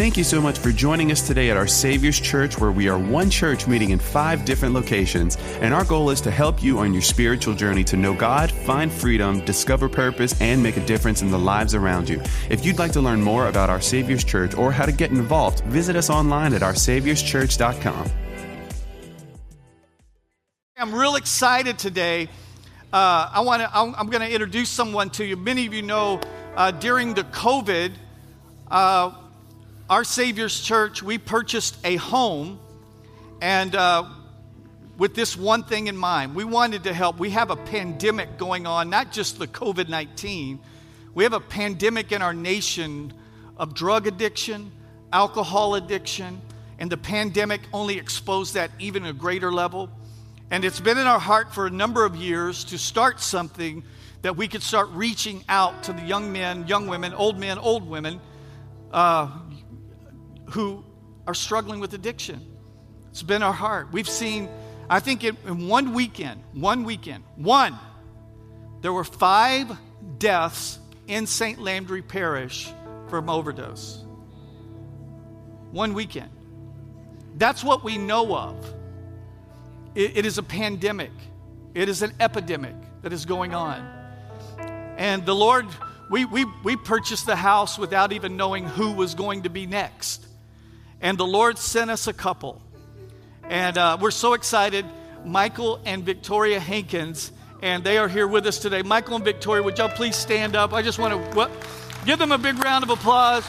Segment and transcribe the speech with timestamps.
[0.00, 2.98] Thank you so much for joining us today at our Savior's Church, where we are
[2.98, 5.36] one church meeting in five different locations.
[5.60, 8.90] And our goal is to help you on your spiritual journey to know God, find
[8.90, 12.18] freedom, discover purpose, and make a difference in the lives around you.
[12.48, 15.60] If you'd like to learn more about our Savior's Church or how to get involved,
[15.64, 18.10] visit us online at oursaviorschurch.com.
[20.78, 22.30] I'm real excited today.
[22.90, 23.70] Uh, I want to.
[23.70, 25.36] I'm, going to introduce someone to you.
[25.36, 26.22] Many of you know
[26.56, 27.92] uh, during the COVID,
[28.70, 29.10] uh,
[29.90, 32.60] our Savior's Church, we purchased a home,
[33.40, 34.04] and uh,
[34.96, 37.18] with this one thing in mind, we wanted to help.
[37.18, 40.60] We have a pandemic going on, not just the COVID 19,
[41.12, 43.12] we have a pandemic in our nation
[43.56, 44.70] of drug addiction,
[45.12, 46.40] alcohol addiction,
[46.78, 49.90] and the pandemic only exposed that even a greater level.
[50.52, 53.82] And it's been in our heart for a number of years to start something
[54.22, 57.88] that we could start reaching out to the young men, young women, old men, old
[57.88, 58.20] women,
[58.92, 59.28] uh,
[60.50, 60.84] who
[61.26, 62.46] are struggling with addiction.
[63.10, 63.88] It's been our heart.
[63.92, 64.48] We've seen,
[64.88, 67.78] I think in, in one weekend, one weekend, one,
[68.80, 69.70] there were five
[70.18, 71.60] deaths in St.
[71.60, 72.72] Landry Parish
[73.08, 74.04] from overdose.
[75.72, 76.30] One weekend.
[77.36, 78.74] That's what we know of.
[79.94, 81.12] it, it is a pandemic,
[81.74, 83.86] it is an epidemic that is going on.
[84.98, 85.66] And the Lord,
[86.10, 90.26] we, we, we purchased the house without even knowing who was going to be next.
[91.00, 92.60] And the Lord sent us a couple.
[93.44, 94.84] And uh, we're so excited.
[95.24, 98.82] Michael and Victoria Hankins, and they are here with us today.
[98.82, 100.72] Michael and Victoria, would y'all please stand up?
[100.72, 101.50] I just want to what,
[102.06, 103.44] give them a big round of applause.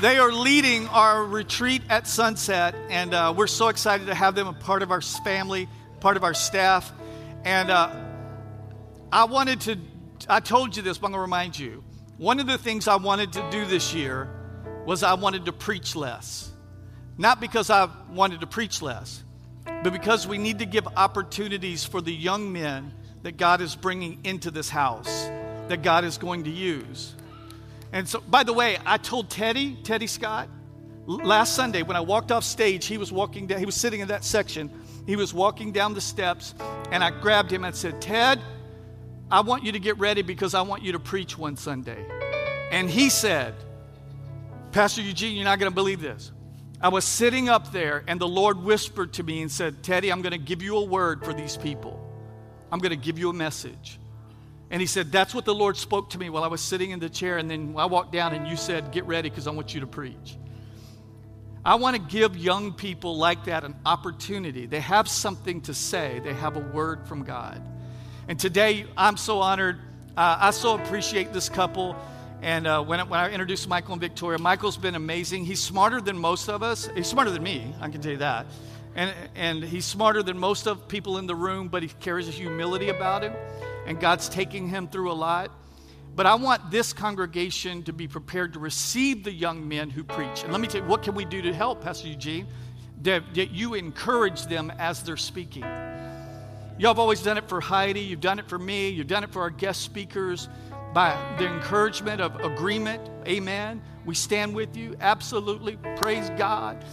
[0.00, 4.46] They are leading our retreat at sunset, and uh, we're so excited to have them
[4.48, 5.68] a part of our family,
[6.00, 6.90] part of our staff.
[7.44, 7.94] And uh,
[9.12, 9.76] I wanted to,
[10.28, 11.84] I told you this, but I'm going to remind you.
[12.20, 14.28] One of the things I wanted to do this year
[14.84, 16.52] was I wanted to preach less.
[17.16, 19.24] Not because I wanted to preach less,
[19.64, 24.20] but because we need to give opportunities for the young men that God is bringing
[24.22, 25.30] into this house,
[25.68, 27.14] that God is going to use.
[27.90, 30.50] And so, by the way, I told Teddy, Teddy Scott,
[31.06, 34.08] last Sunday when I walked off stage, he was walking down, he was sitting in
[34.08, 34.70] that section.
[35.06, 36.54] He was walking down the steps,
[36.92, 38.42] and I grabbed him and said, Ted,
[39.32, 42.04] I want you to get ready because I want you to preach one Sunday.
[42.70, 43.54] And he said,
[44.72, 46.30] Pastor Eugene, you're not going to believe this.
[46.80, 50.22] I was sitting up there, and the Lord whispered to me and said, Teddy, I'm
[50.22, 52.00] going to give you a word for these people.
[52.72, 53.98] I'm going to give you a message.
[54.70, 57.00] And he said, That's what the Lord spoke to me while I was sitting in
[57.00, 57.38] the chair.
[57.38, 59.86] And then I walked down, and you said, Get ready because I want you to
[59.86, 60.38] preach.
[61.64, 64.64] I want to give young people like that an opportunity.
[64.64, 67.60] They have something to say, they have a word from God.
[68.28, 69.78] And today, I'm so honored.
[70.16, 71.96] Uh, I so appreciate this couple.
[72.42, 75.44] And uh, when, when I introduced Michael and Victoria, Michael's been amazing.
[75.44, 76.88] He's smarter than most of us.
[76.94, 78.46] He's smarter than me, I can tell you that.
[78.94, 82.32] And, and he's smarter than most of people in the room, but he carries a
[82.32, 83.34] humility about him.
[83.86, 85.50] And God's taking him through a lot.
[86.16, 90.42] But I want this congregation to be prepared to receive the young men who preach.
[90.42, 92.46] And let me tell you, what can we do to help, Pastor Eugene?
[93.02, 95.62] That, that you encourage them as they're speaking.
[95.62, 99.30] Y'all have always done it for Heidi, you've done it for me, you've done it
[99.30, 100.48] for our guest speakers
[100.92, 103.08] by the encouragement of agreement.
[103.26, 103.82] Amen.
[104.04, 104.96] We stand with you.
[105.00, 105.76] Absolutely.
[105.96, 106.84] Praise God.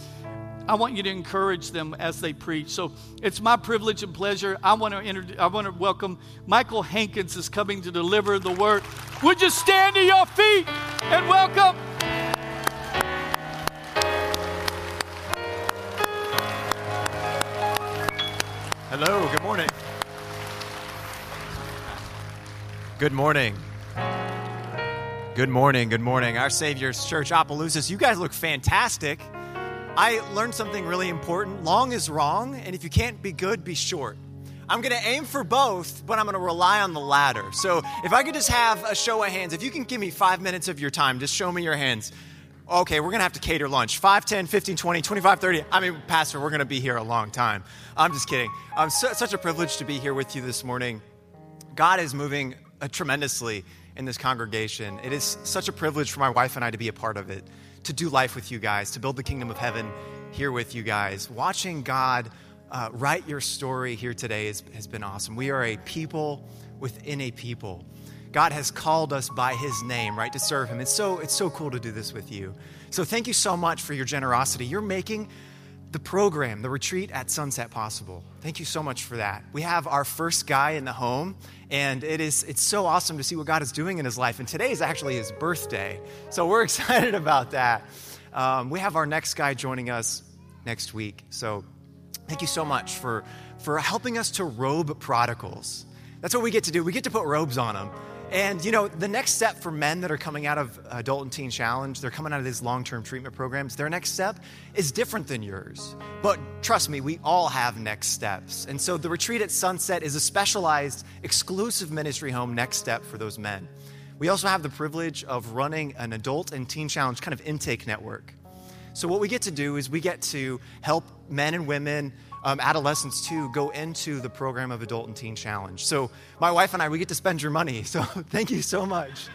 [0.68, 2.68] I want you to encourage them as they preach.
[2.68, 2.92] So
[3.22, 4.58] it's my privilege and pleasure.
[4.62, 8.52] I want to introduce, I want to welcome Michael Hankins is coming to deliver the
[8.52, 8.82] word.
[9.22, 10.68] Would you stand to your feet
[11.04, 11.74] and welcome?
[18.90, 19.68] Hello, good morning.
[22.98, 23.54] Good morning.
[25.34, 26.36] Good morning, good morning.
[26.36, 29.20] Our Savior's Church, Opelousas, you guys look fantastic.
[29.96, 31.62] I learned something really important.
[31.62, 34.16] Long is wrong, and if you can't be good, be short.
[34.68, 37.44] I'm going to aim for both, but I'm going to rely on the latter.
[37.52, 40.10] So if I could just have a show of hands, if you can give me
[40.10, 42.12] five minutes of your time, just show me your hands.
[42.68, 43.98] Okay, we're going to have to cater lunch.
[43.98, 45.64] 5, 10, 15, 20, 25, 30.
[45.70, 47.64] I mean, Pastor, we're going to be here a long time.
[47.96, 48.50] I'm just kidding.
[48.76, 51.00] Um, so, such a privilege to be here with you this morning.
[51.74, 52.54] God is moving
[52.92, 53.64] tremendously
[53.98, 54.98] in this congregation.
[55.02, 57.30] It is such a privilege for my wife and I to be a part of
[57.30, 57.44] it,
[57.82, 59.90] to do life with you guys, to build the kingdom of heaven
[60.30, 61.28] here with you guys.
[61.28, 62.30] Watching God
[62.70, 65.34] uh, write your story here today is, has been awesome.
[65.34, 66.44] We are a people
[66.78, 67.84] within a people.
[68.30, 70.80] God has called us by his name, right, to serve him.
[70.80, 72.54] It's so, it's so cool to do this with you.
[72.90, 74.64] So thank you so much for your generosity.
[74.64, 75.28] You're making
[75.90, 78.22] the program, the retreat at Sunset possible.
[78.40, 79.42] Thank you so much for that.
[79.52, 81.36] We have our first guy in the home,
[81.70, 84.38] and it is it's so awesome to see what God is doing in his life.
[84.38, 86.00] And today is actually his birthday,
[86.30, 87.82] so we're excited about that.
[88.32, 90.22] Um, we have our next guy joining us
[90.66, 91.24] next week.
[91.30, 91.64] So
[92.26, 93.24] thank you so much for
[93.60, 95.86] for helping us to robe prodigals.
[96.20, 96.84] That's what we get to do.
[96.84, 97.90] We get to put robes on them.
[98.30, 101.32] And you know, the next step for men that are coming out of Adult and
[101.32, 104.38] Teen Challenge, they're coming out of these long term treatment programs, their next step
[104.74, 105.96] is different than yours.
[106.22, 108.66] But trust me, we all have next steps.
[108.66, 113.16] And so the retreat at Sunset is a specialized, exclusive ministry home next step for
[113.16, 113.66] those men.
[114.18, 117.86] We also have the privilege of running an Adult and Teen Challenge kind of intake
[117.86, 118.34] network.
[118.92, 122.12] So, what we get to do is we get to help men and women
[122.48, 125.84] um, adolescents too go into the program of Adult and Teen Challenge.
[125.84, 126.10] So
[126.40, 127.84] my wife and I, we get to spend your money.
[127.88, 129.28] So thank you so much.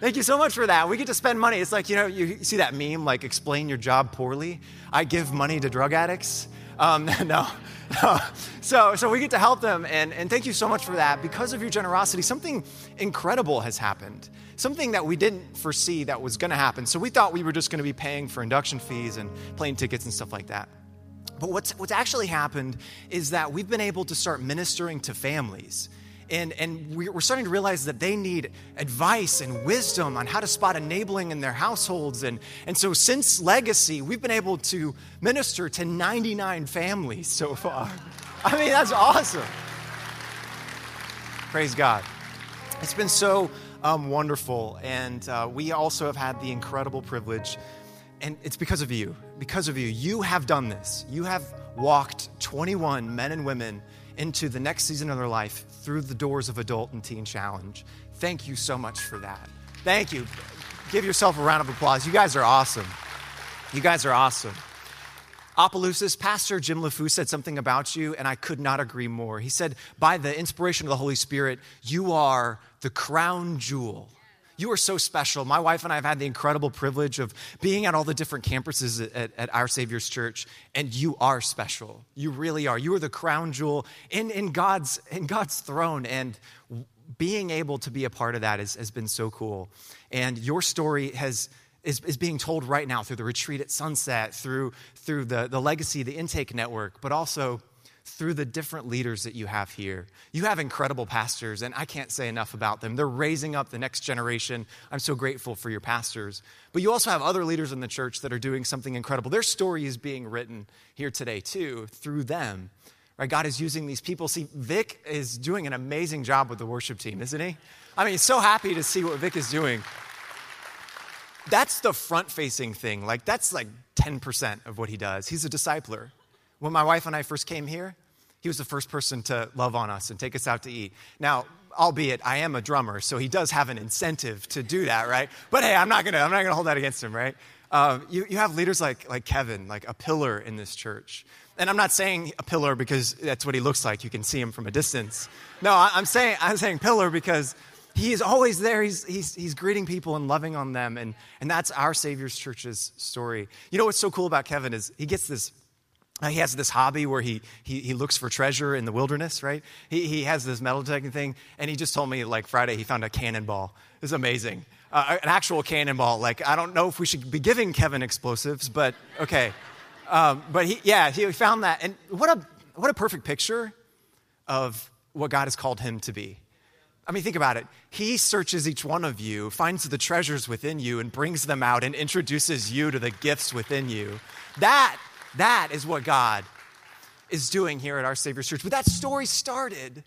[0.00, 0.88] Thank you so much for that.
[0.88, 1.58] We get to spend money.
[1.58, 4.60] It's like, you know, you see that meme, like explain your job poorly.
[4.92, 6.48] I give money to drug addicts.
[6.78, 7.46] Um, no,
[8.02, 8.18] no.
[8.60, 9.86] So, so we get to help them.
[9.86, 11.22] And, and thank you so much for that.
[11.22, 12.64] Because of your generosity, something
[12.98, 14.28] incredible has happened.
[14.56, 16.84] Something that we didn't foresee that was going to happen.
[16.84, 19.74] So we thought we were just going to be paying for induction fees and plane
[19.74, 20.68] tickets and stuff like that.
[21.38, 22.76] But what's, what's actually happened
[23.10, 25.88] is that we've been able to start ministering to families.
[26.30, 30.46] And, and we're starting to realize that they need advice and wisdom on how to
[30.46, 32.22] spot enabling in their households.
[32.22, 37.90] And, and so, since Legacy, we've been able to minister to 99 families so far.
[38.44, 39.46] I mean, that's awesome.
[41.50, 42.04] Praise God.
[42.82, 43.50] It's been so
[43.82, 44.78] um, wonderful.
[44.82, 47.56] And uh, we also have had the incredible privilege
[48.20, 49.14] and it's because of you.
[49.38, 49.86] Because of you.
[49.86, 51.04] You have done this.
[51.10, 51.44] You have
[51.76, 53.82] walked 21 men and women
[54.16, 57.84] into the next season of their life through the doors of Adult and Teen Challenge.
[58.14, 59.48] Thank you so much for that.
[59.84, 60.26] Thank you.
[60.90, 62.06] Give yourself a round of applause.
[62.06, 62.86] You guys are awesome.
[63.72, 64.54] You guys are awesome.
[65.56, 69.40] Opelousas, Pastor Jim LeFou said something about you, and I could not agree more.
[69.40, 74.08] He said, By the inspiration of the Holy Spirit, you are the crown jewel
[74.58, 75.46] you are so special.
[75.46, 77.32] My wife and I have had the incredible privilege of
[77.62, 82.04] being at all the different campuses at, at, Our Savior's Church, and you are special.
[82.14, 82.76] You really are.
[82.76, 86.38] You are the crown jewel in, in, God's, in God's throne, and
[87.16, 89.70] being able to be a part of that is, has been so cool.
[90.10, 91.48] And your story has
[91.84, 95.60] is, is being told right now through the retreat at sunset, through, through the, the
[95.60, 97.60] legacy, the intake network, but also
[98.08, 100.06] through the different leaders that you have here.
[100.32, 102.96] You have incredible pastors, and I can't say enough about them.
[102.96, 104.66] They're raising up the next generation.
[104.90, 106.42] I'm so grateful for your pastors.
[106.72, 109.30] But you also have other leaders in the church that are doing something incredible.
[109.30, 112.70] Their story is being written here today, too, through them.
[113.18, 113.28] Right?
[113.28, 114.28] God is using these people.
[114.28, 117.56] See, Vic is doing an amazing job with the worship team, isn't he?
[117.96, 119.82] I mean, so happy to see what Vic is doing.
[121.50, 123.06] That's the front facing thing.
[123.06, 125.28] Like, that's like 10% of what he does.
[125.28, 126.10] He's a discipler.
[126.58, 127.94] When my wife and I first came here,
[128.40, 130.92] he was the first person to love on us and take us out to eat.
[131.18, 131.46] Now,
[131.76, 135.28] albeit I am a drummer, so he does have an incentive to do that, right?
[135.50, 137.36] But hey, I'm not gonna, I'm not gonna hold that against him, right?
[137.70, 141.26] Um, you, you have leaders like, like Kevin, like a pillar in this church.
[141.58, 144.04] And I'm not saying a pillar because that's what he looks like.
[144.04, 145.28] You can see him from a distance.
[145.60, 147.54] No, I'm saying, I'm saying pillar because
[147.94, 148.82] he is always there.
[148.82, 150.96] He's, he's, he's greeting people and loving on them.
[150.96, 153.48] And, and that's our Savior's Church's story.
[153.70, 155.52] You know what's so cool about Kevin is he gets this uh,
[156.26, 159.62] he has this hobby where he, he, he, looks for treasure in the wilderness, right?
[159.88, 162.82] He, he has this metal detecting thing, and he just told me, like, Friday he
[162.82, 163.74] found a cannonball.
[164.02, 164.64] It's amazing.
[164.92, 166.18] Uh, an actual cannonball.
[166.18, 169.52] Like, I don't know if we should be giving Kevin explosives, but okay.
[170.08, 171.82] Um, but he, yeah, he found that.
[171.82, 173.72] And what a, what a perfect picture
[174.48, 176.38] of what God has called him to be.
[177.06, 177.66] I mean, think about it.
[177.88, 181.82] He searches each one of you, finds the treasures within you, and brings them out
[181.82, 184.20] and introduces you to the gifts within you.
[184.58, 184.98] That
[185.38, 186.44] that is what God
[187.30, 188.62] is doing here at our Savior's Church.
[188.62, 190.04] But that story started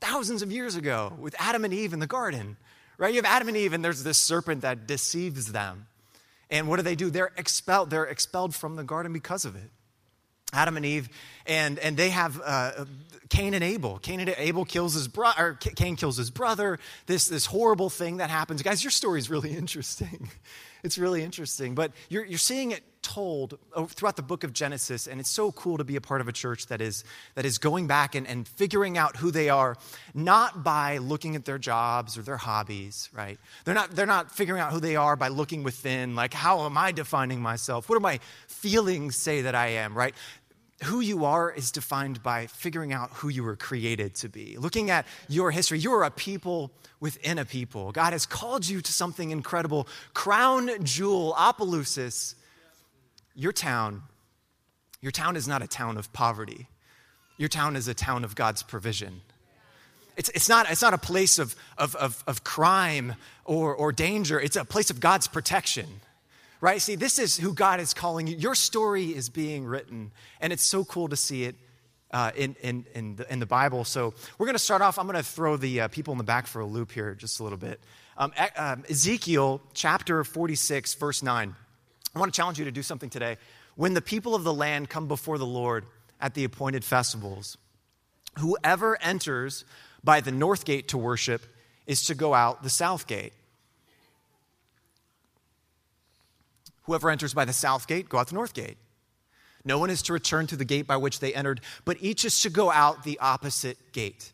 [0.00, 2.56] thousands of years ago with Adam and Eve in the garden,
[2.98, 3.12] right?
[3.12, 5.86] You have Adam and Eve, and there's this serpent that deceives them.
[6.50, 7.10] And what do they do?
[7.10, 7.90] They're expelled.
[7.90, 9.70] They're expelled from the garden because of it.
[10.52, 11.08] Adam and Eve,
[11.46, 12.84] and, and they have uh,
[13.28, 13.98] Cain and Abel.
[13.98, 16.78] Cain and Abel kills his brother, Cain kills his brother.
[17.06, 18.62] This, this horrible thing that happens.
[18.62, 20.30] Guys, your story is really interesting.
[20.82, 21.74] It's really interesting.
[21.74, 23.58] But you're, you're seeing it told
[23.88, 26.32] throughout the book of Genesis, and it's so cool to be a part of a
[26.32, 27.04] church that is,
[27.36, 29.76] that is going back and, and figuring out who they are,
[30.14, 33.38] not by looking at their jobs or their hobbies, right?
[33.64, 36.76] They're not, they're not figuring out who they are by looking within, like, how am
[36.76, 37.88] I defining myself?
[37.88, 40.14] What do my feelings say that I am, right?
[40.84, 44.56] Who you are is defined by figuring out who you were created to be.
[44.58, 46.70] Looking at your history, you are a people
[47.00, 47.92] within a people.
[47.92, 49.88] God has called you to something incredible.
[50.14, 52.34] Crown jewel, Opelousas,
[53.34, 54.02] your town
[55.00, 56.66] Your town is not a town of poverty,
[57.36, 59.20] your town is a town of God's provision.
[60.16, 64.40] It's, it's, not, it's not a place of, of, of, of crime or, or danger,
[64.40, 65.86] it's a place of God's protection
[66.60, 66.80] right?
[66.80, 68.36] See, this is who God is calling you.
[68.36, 70.10] Your story is being written,
[70.40, 71.56] and it's so cool to see it
[72.10, 73.84] uh, in, in, in, the, in the Bible.
[73.84, 74.98] So we're going to start off.
[74.98, 77.40] I'm going to throw the uh, people in the back for a loop here just
[77.40, 77.80] a little bit.
[78.16, 81.54] Um, um, Ezekiel chapter 46, verse 9.
[82.14, 83.36] I want to challenge you to do something today.
[83.76, 85.84] When the people of the land come before the Lord
[86.20, 87.56] at the appointed festivals,
[88.38, 89.64] whoever enters
[90.02, 91.42] by the north gate to worship
[91.86, 93.32] is to go out the south gate.
[96.88, 98.78] Whoever enters by the south gate, go out the north gate.
[99.62, 102.40] No one is to return to the gate by which they entered, but each is
[102.40, 104.32] to go out the opposite gate.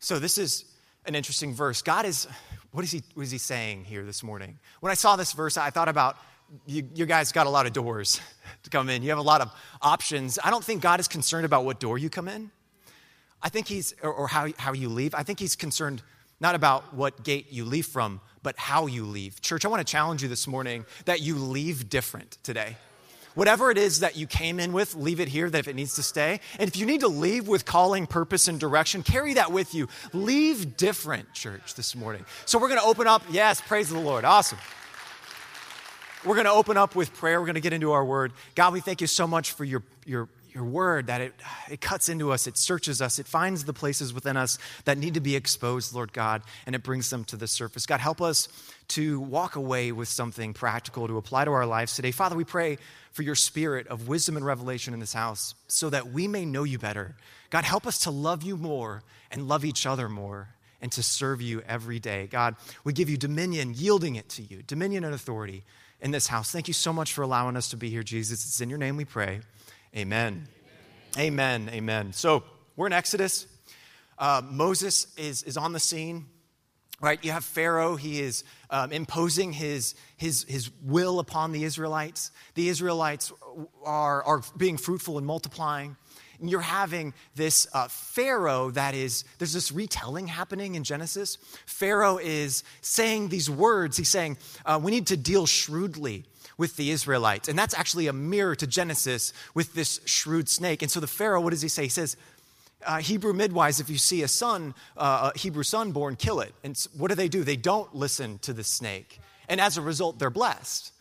[0.00, 0.64] So this is
[1.06, 1.82] an interesting verse.
[1.82, 2.26] God is,
[2.72, 4.58] what is he, what is he saying here this morning?
[4.80, 6.16] When I saw this verse, I thought about
[6.66, 8.20] you, you guys got a lot of doors
[8.64, 9.04] to come in.
[9.04, 10.36] You have a lot of options.
[10.42, 12.50] I don't think God is concerned about what door you come in.
[13.40, 15.14] I think he's, or, or how, how you leave.
[15.14, 16.02] I think he's concerned
[16.40, 19.40] not about what gate you leave from, but how you leave.
[19.40, 22.76] Church, I want to challenge you this morning that you leave different today.
[23.34, 25.96] Whatever it is that you came in with, leave it here that if it needs
[25.96, 26.38] to stay.
[26.60, 29.88] And if you need to leave with calling, purpose, and direction, carry that with you.
[30.12, 32.24] Leave different, church, this morning.
[32.44, 33.24] So we're going to open up.
[33.30, 34.24] Yes, praise the Lord.
[34.24, 34.58] Awesome.
[36.24, 37.40] We're going to open up with prayer.
[37.40, 38.32] We're going to get into our word.
[38.54, 41.34] God, we thank you so much for your, your, your word that it,
[41.68, 45.14] it cuts into us, it searches us, it finds the places within us that need
[45.14, 47.86] to be exposed, Lord God, and it brings them to the surface.
[47.86, 48.48] God, help us
[48.88, 52.12] to walk away with something practical to apply to our lives today.
[52.12, 52.78] Father, we pray
[53.10, 56.64] for your spirit of wisdom and revelation in this house so that we may know
[56.64, 57.16] you better.
[57.50, 60.48] God, help us to love you more and love each other more
[60.80, 62.28] and to serve you every day.
[62.28, 65.64] God, we give you dominion, yielding it to you, dominion and authority
[66.00, 66.52] in this house.
[66.52, 68.44] Thank you so much for allowing us to be here, Jesus.
[68.44, 69.40] It's in your name we pray.
[69.96, 70.48] Amen.
[71.16, 71.70] Amen.
[71.72, 72.12] Amen.
[72.12, 72.42] So
[72.74, 73.46] we're in Exodus.
[74.18, 76.26] Uh, Moses is, is on the scene
[77.00, 82.30] right you have pharaoh he is um, imposing his, his, his will upon the israelites
[82.54, 83.32] the israelites
[83.84, 85.96] are, are being fruitful and multiplying
[86.40, 91.36] and you're having this uh, pharaoh that is there's this retelling happening in genesis
[91.66, 96.24] pharaoh is saying these words he's saying uh, we need to deal shrewdly
[96.56, 100.90] with the israelites and that's actually a mirror to genesis with this shrewd snake and
[100.90, 102.16] so the pharaoh what does he say he says
[102.86, 106.54] uh, Hebrew midwives, if you see a son, uh, a Hebrew son born, kill it.
[106.62, 107.42] And what do they do?
[107.42, 109.20] They don't listen to the snake.
[109.48, 110.92] And as a result, they're blessed.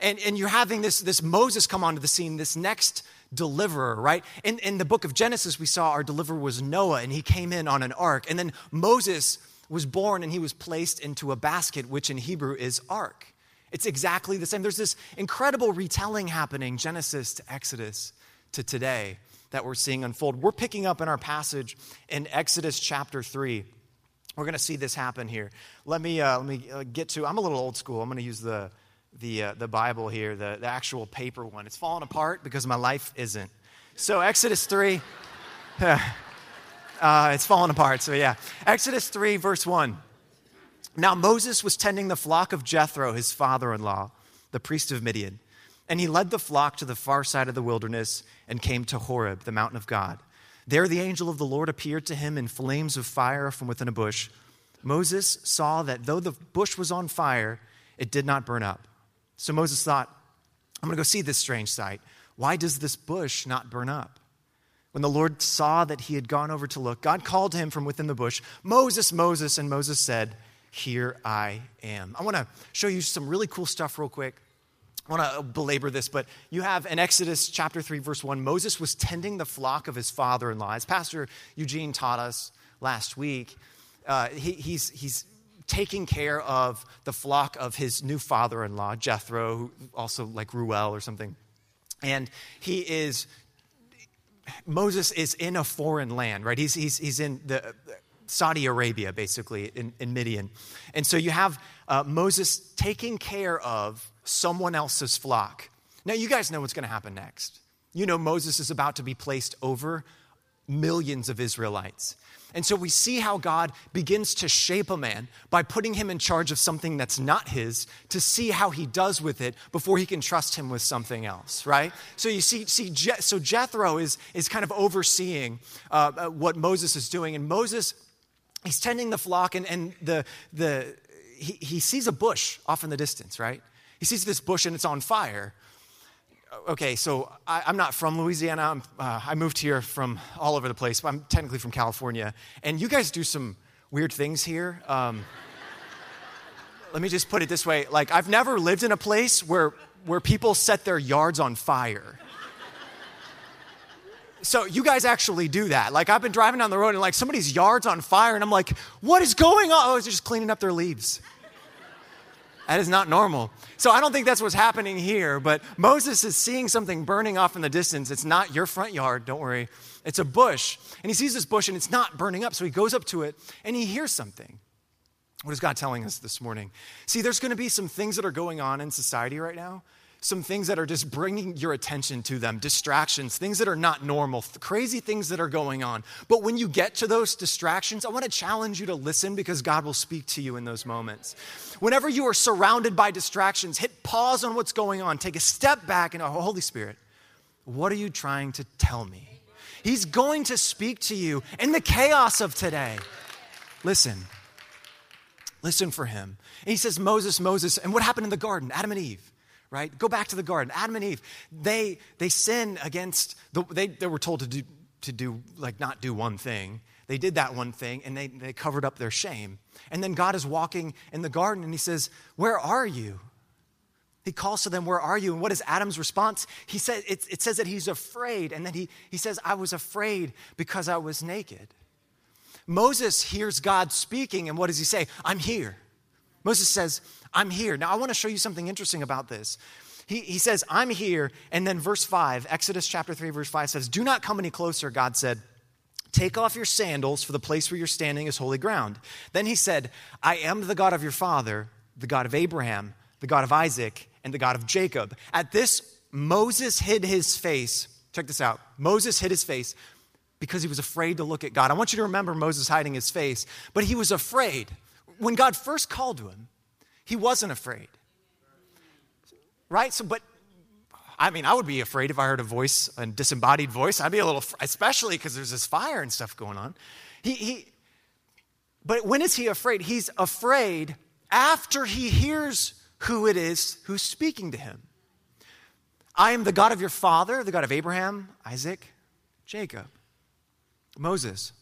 [0.00, 3.02] And, and you're having this, this Moses come onto the scene, this next
[3.32, 4.24] deliverer, right?
[4.42, 7.52] In, in the book of Genesis, we saw our deliverer was Noah, and he came
[7.52, 8.26] in on an ark.
[8.28, 9.38] And then Moses
[9.68, 13.29] was born, and he was placed into a basket, which in Hebrew is ark.
[13.72, 14.62] It's exactly the same.
[14.62, 18.12] There's this incredible retelling happening, Genesis to Exodus
[18.52, 19.18] to today
[19.50, 20.42] that we're seeing unfold.
[20.42, 21.76] We're picking up in our passage
[22.08, 23.64] in Exodus chapter 3.
[24.36, 25.50] We're going to see this happen here.
[25.84, 28.00] Let me, uh, let me uh, get to, I'm a little old school.
[28.00, 28.70] I'm going to use the,
[29.20, 31.66] the, uh, the Bible here, the, the actual paper one.
[31.66, 33.50] It's falling apart because my life isn't.
[33.96, 35.00] So, Exodus 3,
[35.80, 35.98] uh,
[37.34, 38.02] it's falling apart.
[38.02, 38.36] So, yeah.
[38.66, 39.96] Exodus 3, verse 1.
[40.96, 44.10] Now, Moses was tending the flock of Jethro, his father in law,
[44.50, 45.38] the priest of Midian.
[45.88, 48.98] And he led the flock to the far side of the wilderness and came to
[48.98, 50.20] Horeb, the mountain of God.
[50.66, 53.88] There the angel of the Lord appeared to him in flames of fire from within
[53.88, 54.30] a bush.
[54.82, 57.60] Moses saw that though the bush was on fire,
[57.98, 58.86] it did not burn up.
[59.36, 60.08] So Moses thought,
[60.82, 62.00] I'm going to go see this strange sight.
[62.36, 64.20] Why does this bush not burn up?
[64.92, 67.70] When the Lord saw that he had gone over to look, God called to him
[67.70, 70.36] from within the bush, Moses, Moses, and Moses said,
[70.70, 72.14] Here I am.
[72.18, 74.36] I want to show you some really cool stuff, real quick.
[75.08, 78.78] I want to belabor this, but you have in Exodus chapter 3, verse 1, Moses
[78.78, 80.74] was tending the flock of his father in law.
[80.74, 83.56] As Pastor Eugene taught us last week,
[84.06, 85.24] uh, he, he's, he's
[85.66, 90.94] taking care of the flock of his new father in law, Jethro, also like Reuel
[90.94, 91.34] or something.
[92.02, 93.26] And he is,
[94.66, 96.58] Moses is in a foreign land, right?
[96.58, 97.74] He's, he's, he's in the
[98.30, 100.50] Saudi Arabia, basically, in, in Midian.
[100.94, 105.68] And so you have uh, Moses taking care of someone else's flock.
[106.04, 107.58] Now, you guys know what's going to happen next.
[107.92, 110.04] You know, Moses is about to be placed over
[110.68, 112.16] millions of Israelites.
[112.54, 116.18] And so we see how God begins to shape a man by putting him in
[116.18, 120.06] charge of something that's not his to see how he does with it before he
[120.06, 121.92] can trust him with something else, right?
[122.16, 125.60] So you see, see so Jethro is, is kind of overseeing
[125.90, 127.34] uh, uh, what Moses is doing.
[127.34, 127.94] And Moses,
[128.64, 130.96] he's tending the flock, and, and the, the,
[131.36, 133.62] he, he sees a bush off in the distance, right?
[133.98, 135.52] He sees this bush and it's on fire.
[136.68, 138.82] okay, so I, am not from Louisiana.
[138.98, 142.34] Uh, i moved here from all over the place, but I'm technically from California.
[142.62, 143.56] And you guys do some
[143.90, 144.82] weird things here.
[144.88, 145.24] Um,
[146.92, 149.74] let me just put it this way like, I've never lived in a place where,
[150.06, 152.18] where people set their yards on fire.
[154.42, 155.92] So you guys actually do that.
[155.92, 158.50] Like I've been driving down the road and like somebody's yard's on fire and I'm
[158.50, 159.82] like, what is going on?
[159.88, 161.20] Oh, they're just cleaning up their leaves.
[162.66, 163.50] That is not normal.
[163.78, 167.56] So I don't think that's what's happening here, but Moses is seeing something burning off
[167.56, 168.12] in the distance.
[168.12, 169.68] It's not your front yard, don't worry.
[170.04, 170.78] It's a bush.
[171.02, 172.54] And he sees this bush and it's not burning up.
[172.54, 174.60] So he goes up to it and he hears something.
[175.42, 176.70] What is God telling us this morning?
[177.06, 179.82] See, there's going to be some things that are going on in society right now
[180.22, 184.04] some things that are just bringing your attention to them, distractions, things that are not
[184.04, 186.04] normal, crazy things that are going on.
[186.28, 189.62] But when you get to those distractions, I want to challenge you to listen because
[189.62, 191.34] God will speak to you in those moments.
[191.80, 195.86] Whenever you are surrounded by distractions, hit pause on what's going on, take a step
[195.86, 196.96] back, and oh, Holy Spirit,
[197.64, 199.26] what are you trying to tell me?
[199.82, 202.98] He's going to speak to you in the chaos of today.
[203.84, 204.18] Listen.
[205.62, 206.36] Listen for him.
[206.66, 207.78] And he says, Moses, Moses.
[207.78, 208.70] And what happened in the garden?
[208.74, 209.30] Adam and Eve
[209.70, 209.96] right?
[209.98, 210.72] Go back to the garden.
[210.74, 211.22] Adam and Eve,
[211.52, 214.62] they, they sin against, the, they, they were told to do,
[215.02, 216.80] to do, like, not do one thing.
[217.06, 219.58] They did that one thing and they, they covered up their shame.
[219.90, 223.18] And then God is walking in the garden and he says, Where are you?
[224.24, 225.32] He calls to them, Where are you?
[225.32, 226.46] And what is Adam's response?
[226.66, 228.52] He says, it, it says that he's afraid.
[228.52, 231.68] And then he, he says, I was afraid because I was naked.
[232.66, 235.08] Moses hears God speaking, and what does he say?
[235.24, 235.76] I'm here.
[236.44, 237.00] Moses says,
[237.32, 237.76] I'm here.
[237.76, 239.58] Now, I want to show you something interesting about this.
[240.06, 241.30] He, he says, I'm here.
[241.52, 244.90] And then verse 5, Exodus chapter 3, verse 5 says, Do not come any closer,
[244.90, 245.40] God said.
[246.12, 248.98] Take off your sandals, for the place where you're standing is holy ground.
[249.32, 249.90] Then he said,
[250.22, 254.08] I am the God of your father, the God of Abraham, the God of Isaac,
[254.24, 255.16] and the God of Jacob.
[255.32, 257.86] At this, Moses hid his face.
[258.12, 258.60] Check this out.
[258.76, 259.76] Moses hid his face
[260.40, 261.70] because he was afraid to look at God.
[261.70, 264.68] I want you to remember Moses hiding his face, but he was afraid.
[265.20, 266.48] When God first called to him,
[267.04, 267.88] he wasn't afraid.
[269.68, 269.92] Right?
[269.92, 270.22] So, but
[271.18, 274.00] I mean, I would be afraid if I heard a voice, a disembodied voice.
[274.00, 276.74] I'd be a little, especially because there's this fire and stuff going on.
[277.22, 277.66] He, he,
[278.84, 279.82] but when is he afraid?
[279.82, 280.96] He's afraid
[281.30, 284.80] after he hears who it is who's speaking to him.
[286.16, 288.88] I am the God of your father, the God of Abraham, Isaac,
[289.44, 289.86] Jacob.
[290.98, 291.52] Moses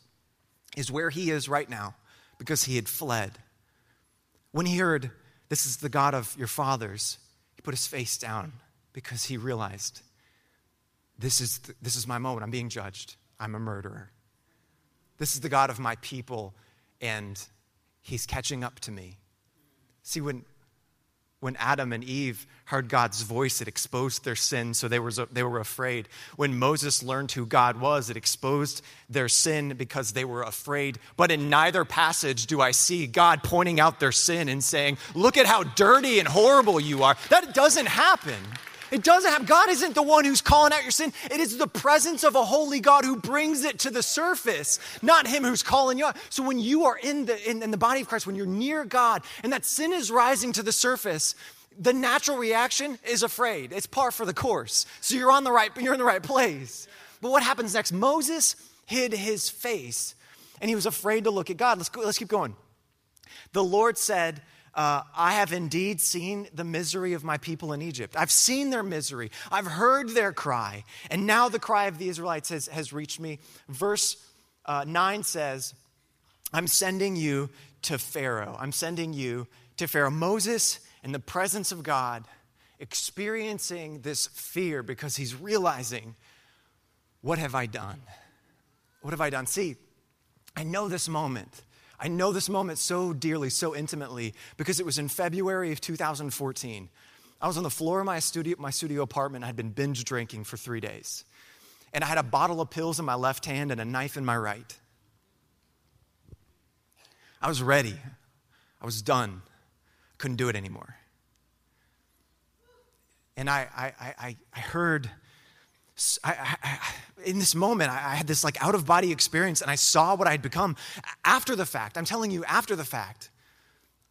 [0.76, 1.96] is where he is right now
[2.38, 3.32] because he had fled.
[4.52, 5.10] When he heard
[5.48, 7.18] this is the God of your fathers.
[7.54, 8.52] He put his face down
[8.92, 10.02] because he realized
[11.18, 12.44] this is, the, this is my moment.
[12.44, 13.16] I'm being judged.
[13.40, 14.10] I'm a murderer.
[15.16, 16.54] This is the God of my people,
[17.00, 17.42] and
[18.02, 19.18] he's catching up to me.
[20.02, 20.44] See, when,
[21.40, 25.42] when Adam and Eve heard God's voice, it exposed their sin, so they were, they
[25.42, 26.08] were afraid.
[26.36, 30.98] When Moses learned who God was, it exposed their sin because they were afraid.
[31.16, 35.36] But in neither passage do I see God pointing out their sin and saying, Look
[35.36, 37.16] at how dirty and horrible you are.
[37.30, 38.36] That doesn't happen.
[38.90, 41.12] It doesn't have, God isn't the one who's calling out your sin.
[41.30, 45.26] It is the presence of a holy God who brings it to the surface, not
[45.26, 46.16] Him who's calling you out.
[46.30, 48.84] So when you are in the, in, in the body of Christ, when you're near
[48.84, 51.34] God and that sin is rising to the surface,
[51.78, 53.72] the natural reaction is afraid.
[53.72, 54.86] It's par for the course.
[55.00, 56.88] So you're on the right, you're in the right place.
[57.20, 57.92] But what happens next?
[57.92, 60.14] Moses hid his face
[60.60, 61.78] and he was afraid to look at God.
[61.78, 62.56] Let's, go, let's keep going.
[63.52, 64.42] The Lord said,
[64.78, 68.14] uh, I have indeed seen the misery of my people in Egypt.
[68.16, 69.32] I've seen their misery.
[69.50, 70.84] I've heard their cry.
[71.10, 73.40] And now the cry of the Israelites has, has reached me.
[73.68, 74.16] Verse
[74.66, 75.74] uh, 9 says,
[76.52, 77.50] I'm sending you
[77.82, 78.56] to Pharaoh.
[78.56, 80.12] I'm sending you to Pharaoh.
[80.12, 82.24] Moses, in the presence of God,
[82.78, 86.14] experiencing this fear because he's realizing,
[87.20, 88.00] what have I done?
[89.02, 89.46] What have I done?
[89.46, 89.74] See,
[90.56, 91.62] I know this moment
[92.00, 96.88] I know this moment so dearly, so intimately, because it was in February of 2014.
[97.40, 99.44] I was on the floor of my studio, my studio apartment.
[99.44, 101.24] I'd been binge drinking for three days.
[101.92, 104.24] And I had a bottle of pills in my left hand and a knife in
[104.24, 104.78] my right.
[107.40, 107.96] I was ready.
[108.80, 109.42] I was done.
[110.18, 110.96] Couldn't do it anymore.
[113.36, 115.08] And I, I, I, I heard
[116.22, 116.78] I, I,
[117.24, 120.28] in this moment, I had this like out of body experience and I saw what
[120.28, 120.76] I had become
[121.24, 121.98] after the fact.
[121.98, 123.30] I'm telling you, after the fact,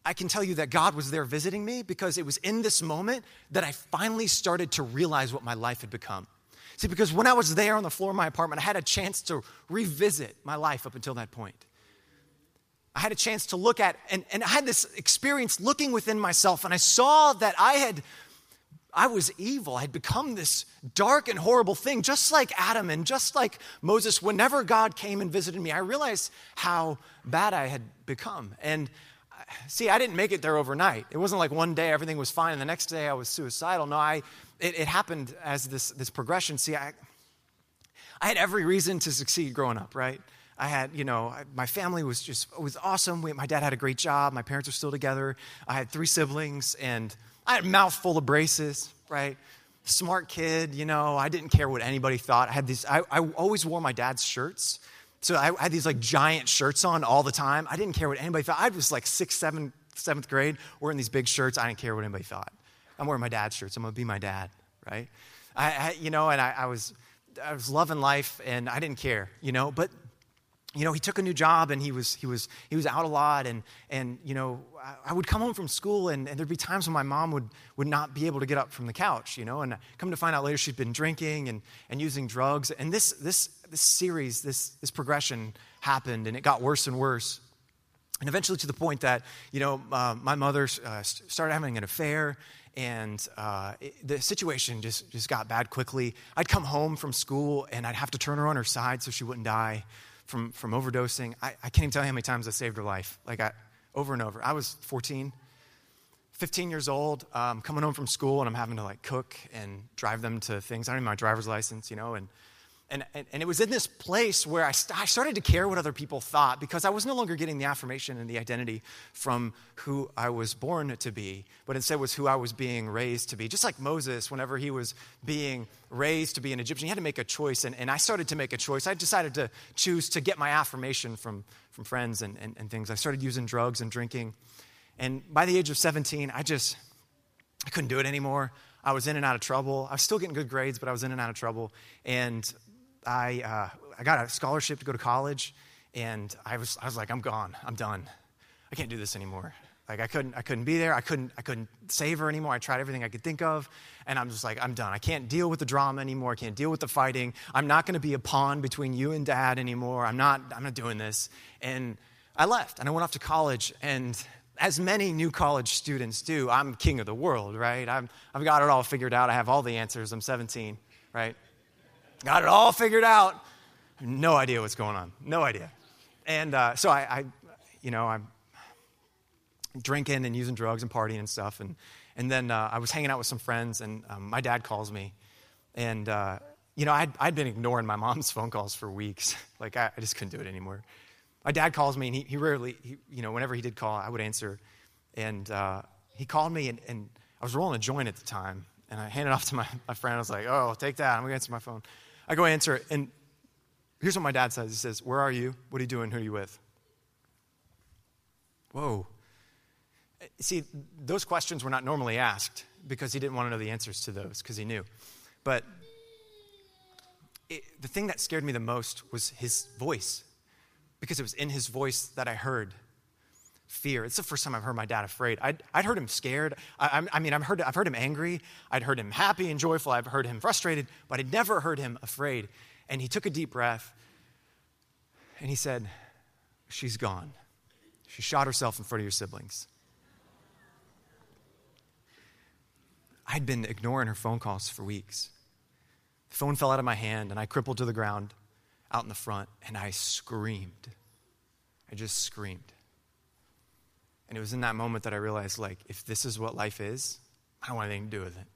[0.04, 2.82] I can tell you that God was there visiting me because it was in this
[2.82, 6.26] moment that I finally started to realize what my life had become.
[6.76, 8.82] See, because when I was there on the floor of my apartment, I had a
[8.82, 11.66] chance to revisit my life up until that point.
[12.94, 16.18] I had a chance to look at, and, and I had this experience looking within
[16.18, 18.02] myself, and I saw that I had
[18.92, 19.76] I was evil.
[19.76, 24.22] I had become this dark and horrible thing, just like Adam and just like Moses.
[24.22, 28.54] Whenever God came and visited me, I realized how bad I had become.
[28.62, 28.90] And
[29.30, 31.06] uh, see, I didn't make it there overnight.
[31.10, 33.86] It wasn't like one day everything was fine and the next day I was suicidal.
[33.86, 34.22] No, I,
[34.58, 36.56] it, it happened as this, this progression.
[36.56, 36.92] See, I,
[38.20, 40.20] I had every reason to succeed growing up, right?
[40.58, 43.22] I had, you know, my family was just was awesome.
[43.22, 44.32] We, my dad had a great job.
[44.32, 45.36] My parents were still together.
[45.68, 47.14] I had three siblings, and
[47.48, 49.38] I had a mouth full of braces, right?
[49.84, 51.16] Smart kid, you know.
[51.16, 52.50] I didn't care what anybody thought.
[52.50, 52.84] I had these.
[52.84, 54.80] I, I always wore my dad's shirts,
[55.22, 57.66] so I had these like giant shirts on all the time.
[57.70, 58.58] I didn't care what anybody thought.
[58.60, 61.56] I was like sixth, seventh, seventh grade, wearing these big shirts.
[61.56, 62.52] I didn't care what anybody thought.
[62.98, 63.78] I'm wearing my dad's shirts.
[63.78, 64.50] I'm gonna be my dad,
[64.90, 65.08] right?
[65.56, 66.92] I, I you know, and I, I was
[67.42, 69.90] I was loving life and I didn't care, you know, but
[70.78, 73.04] you know, he took a new job and he was, he was, he was out
[73.04, 73.48] a lot.
[73.48, 74.60] And, and you know,
[75.04, 77.48] I, would come home from school and, and, there'd be times when my mom would,
[77.76, 80.16] would not be able to get up from the couch, you know, and come to
[80.16, 82.70] find out later she'd been drinking and, and using drugs.
[82.70, 87.40] And this, this, this series, this, this progression happened and it got worse and worse.
[88.20, 91.82] And eventually to the point that, you know, uh, my mother uh, started having an
[91.82, 92.36] affair
[92.76, 96.14] and uh, it, the situation just, just got bad quickly.
[96.36, 99.10] I'd come home from school and I'd have to turn her on her side so
[99.10, 99.82] she wouldn't die
[100.28, 101.34] from, from overdosing.
[101.42, 103.50] I, I can't even tell you how many times I saved her life, like I,
[103.94, 104.44] over and over.
[104.44, 105.32] I was 14,
[106.32, 109.82] 15 years old, um, coming home from school, and I'm having to like cook and
[109.96, 110.88] drive them to things.
[110.88, 112.28] I don't even have my driver's license, you know, and
[112.90, 115.68] and, and, and, it was in this place where I, st- I started to care
[115.68, 118.82] what other people thought because I was no longer getting the affirmation and the identity
[119.12, 123.28] from who I was born to be, but instead was who I was being raised
[123.30, 123.46] to be.
[123.46, 127.02] Just like Moses, whenever he was being raised to be an Egyptian, he had to
[127.02, 127.64] make a choice.
[127.64, 128.86] And, and I started to make a choice.
[128.86, 132.90] I decided to choose to get my affirmation from, from friends and, and, and things.
[132.90, 134.32] I started using drugs and drinking.
[134.98, 136.76] And by the age of 17, I just,
[137.66, 138.50] I couldn't do it anymore.
[138.82, 139.86] I was in and out of trouble.
[139.90, 141.72] I was still getting good grades, but I was in and out of trouble.
[142.06, 142.50] And
[143.06, 145.54] I, uh, I got a scholarship to go to college,
[145.94, 147.56] and I was, I was like, I'm gone.
[147.64, 148.08] I'm done.
[148.70, 149.54] I can't do this anymore.
[149.88, 150.92] Like I couldn't, I couldn't be there.
[150.94, 152.52] I couldn't, I couldn't save her anymore.
[152.52, 153.70] I tried everything I could think of,
[154.06, 154.92] and I'm just like, I'm done.
[154.92, 156.32] I can't deal with the drama anymore.
[156.32, 157.32] I can't deal with the fighting.
[157.54, 160.04] I'm not going to be a pawn between you and dad anymore.
[160.04, 161.30] I'm not, I'm not doing this.
[161.62, 161.96] And
[162.36, 164.22] I left, and I went off to college, and
[164.58, 167.88] as many new college students do, I'm king of the world, right?
[167.88, 169.30] I'm, I've got it all figured out.
[169.30, 170.12] I have all the answers.
[170.12, 170.76] I'm 17,
[171.14, 171.34] right?
[172.24, 173.44] Got it all figured out.
[174.00, 175.12] No idea what's going on.
[175.24, 175.70] No idea.
[176.26, 177.24] And uh, so I, I,
[177.80, 178.28] you know, I'm
[179.80, 181.60] drinking and using drugs and partying and stuff.
[181.60, 181.76] And,
[182.16, 184.90] and then uh, I was hanging out with some friends, and um, my dad calls
[184.90, 185.14] me.
[185.74, 186.40] And, uh,
[186.74, 189.36] you know, I'd, I'd been ignoring my mom's phone calls for weeks.
[189.60, 190.82] like, I, I just couldn't do it anymore.
[191.44, 193.96] My dad calls me, and he, he rarely, he, you know, whenever he did call,
[193.96, 194.58] I would answer.
[195.14, 195.82] And uh,
[196.14, 197.08] he called me, and, and
[197.40, 198.66] I was rolling a joint at the time.
[198.90, 200.14] And I handed off to my, my friend.
[200.14, 201.14] I was like, oh, take that.
[201.14, 201.82] I'm going to answer my phone.
[202.28, 203.08] I go answer it, and
[204.00, 205.54] here's what my dad says He says, Where are you?
[205.70, 206.10] What are you doing?
[206.10, 206.58] Who are you with?
[208.72, 209.06] Whoa.
[210.40, 210.64] See,
[211.04, 214.12] those questions were not normally asked because he didn't want to know the answers to
[214.12, 214.84] those because he knew.
[215.42, 215.64] But
[217.48, 220.24] it, the thing that scared me the most was his voice
[221.00, 222.74] because it was in his voice that I heard
[223.68, 224.04] fear.
[224.04, 225.38] It's the first time I've heard my dad afraid.
[225.40, 226.54] I'd, I'd heard him scared.
[226.80, 228.40] I, I mean, I've heard, I've heard him angry.
[228.70, 229.92] I'd heard him happy and joyful.
[229.92, 232.48] I've heard him frustrated, but I'd never heard him afraid.
[232.88, 233.92] And he took a deep breath
[235.38, 235.88] and he said,
[236.70, 237.32] She's gone.
[238.06, 239.68] She shot herself in front of your siblings.
[243.26, 245.30] I'd been ignoring her phone calls for weeks.
[246.30, 248.34] The phone fell out of my hand and I crippled to the ground
[248.90, 250.88] out in the front and I screamed.
[251.90, 252.72] I just screamed.
[254.28, 256.80] And it was in that moment that I realized, like, if this is what life
[256.80, 257.18] is,
[257.62, 258.46] I don't want anything to do with it.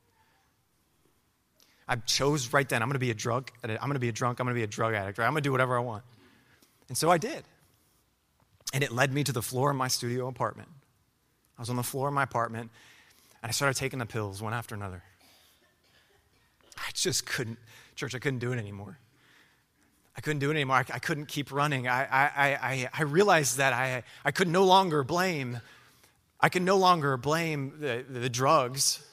[1.89, 3.53] I chose right then, I'm going to be a drunk.
[3.63, 4.39] I'm going to be a drunk.
[4.39, 5.19] I'm going to be a drug addict.
[5.19, 5.27] Right?
[5.27, 6.05] I'm going to do whatever I want.
[6.89, 7.45] And so I did.
[8.73, 10.69] And it led me to the floor of my studio apartment.
[11.59, 12.71] I was on the floor of my apartment,
[13.43, 15.03] and I started taking the pills one after another.
[16.79, 17.59] I just couldn't,
[17.95, 18.99] church, I couldn't do it anymore.
[20.17, 20.77] I couldn't do it anymore.
[20.77, 21.89] I, I couldn't keep running.
[21.89, 25.61] I, I, I, I realized that I, I could no longer blame,
[26.41, 29.07] I could no longer blame the, the drugs.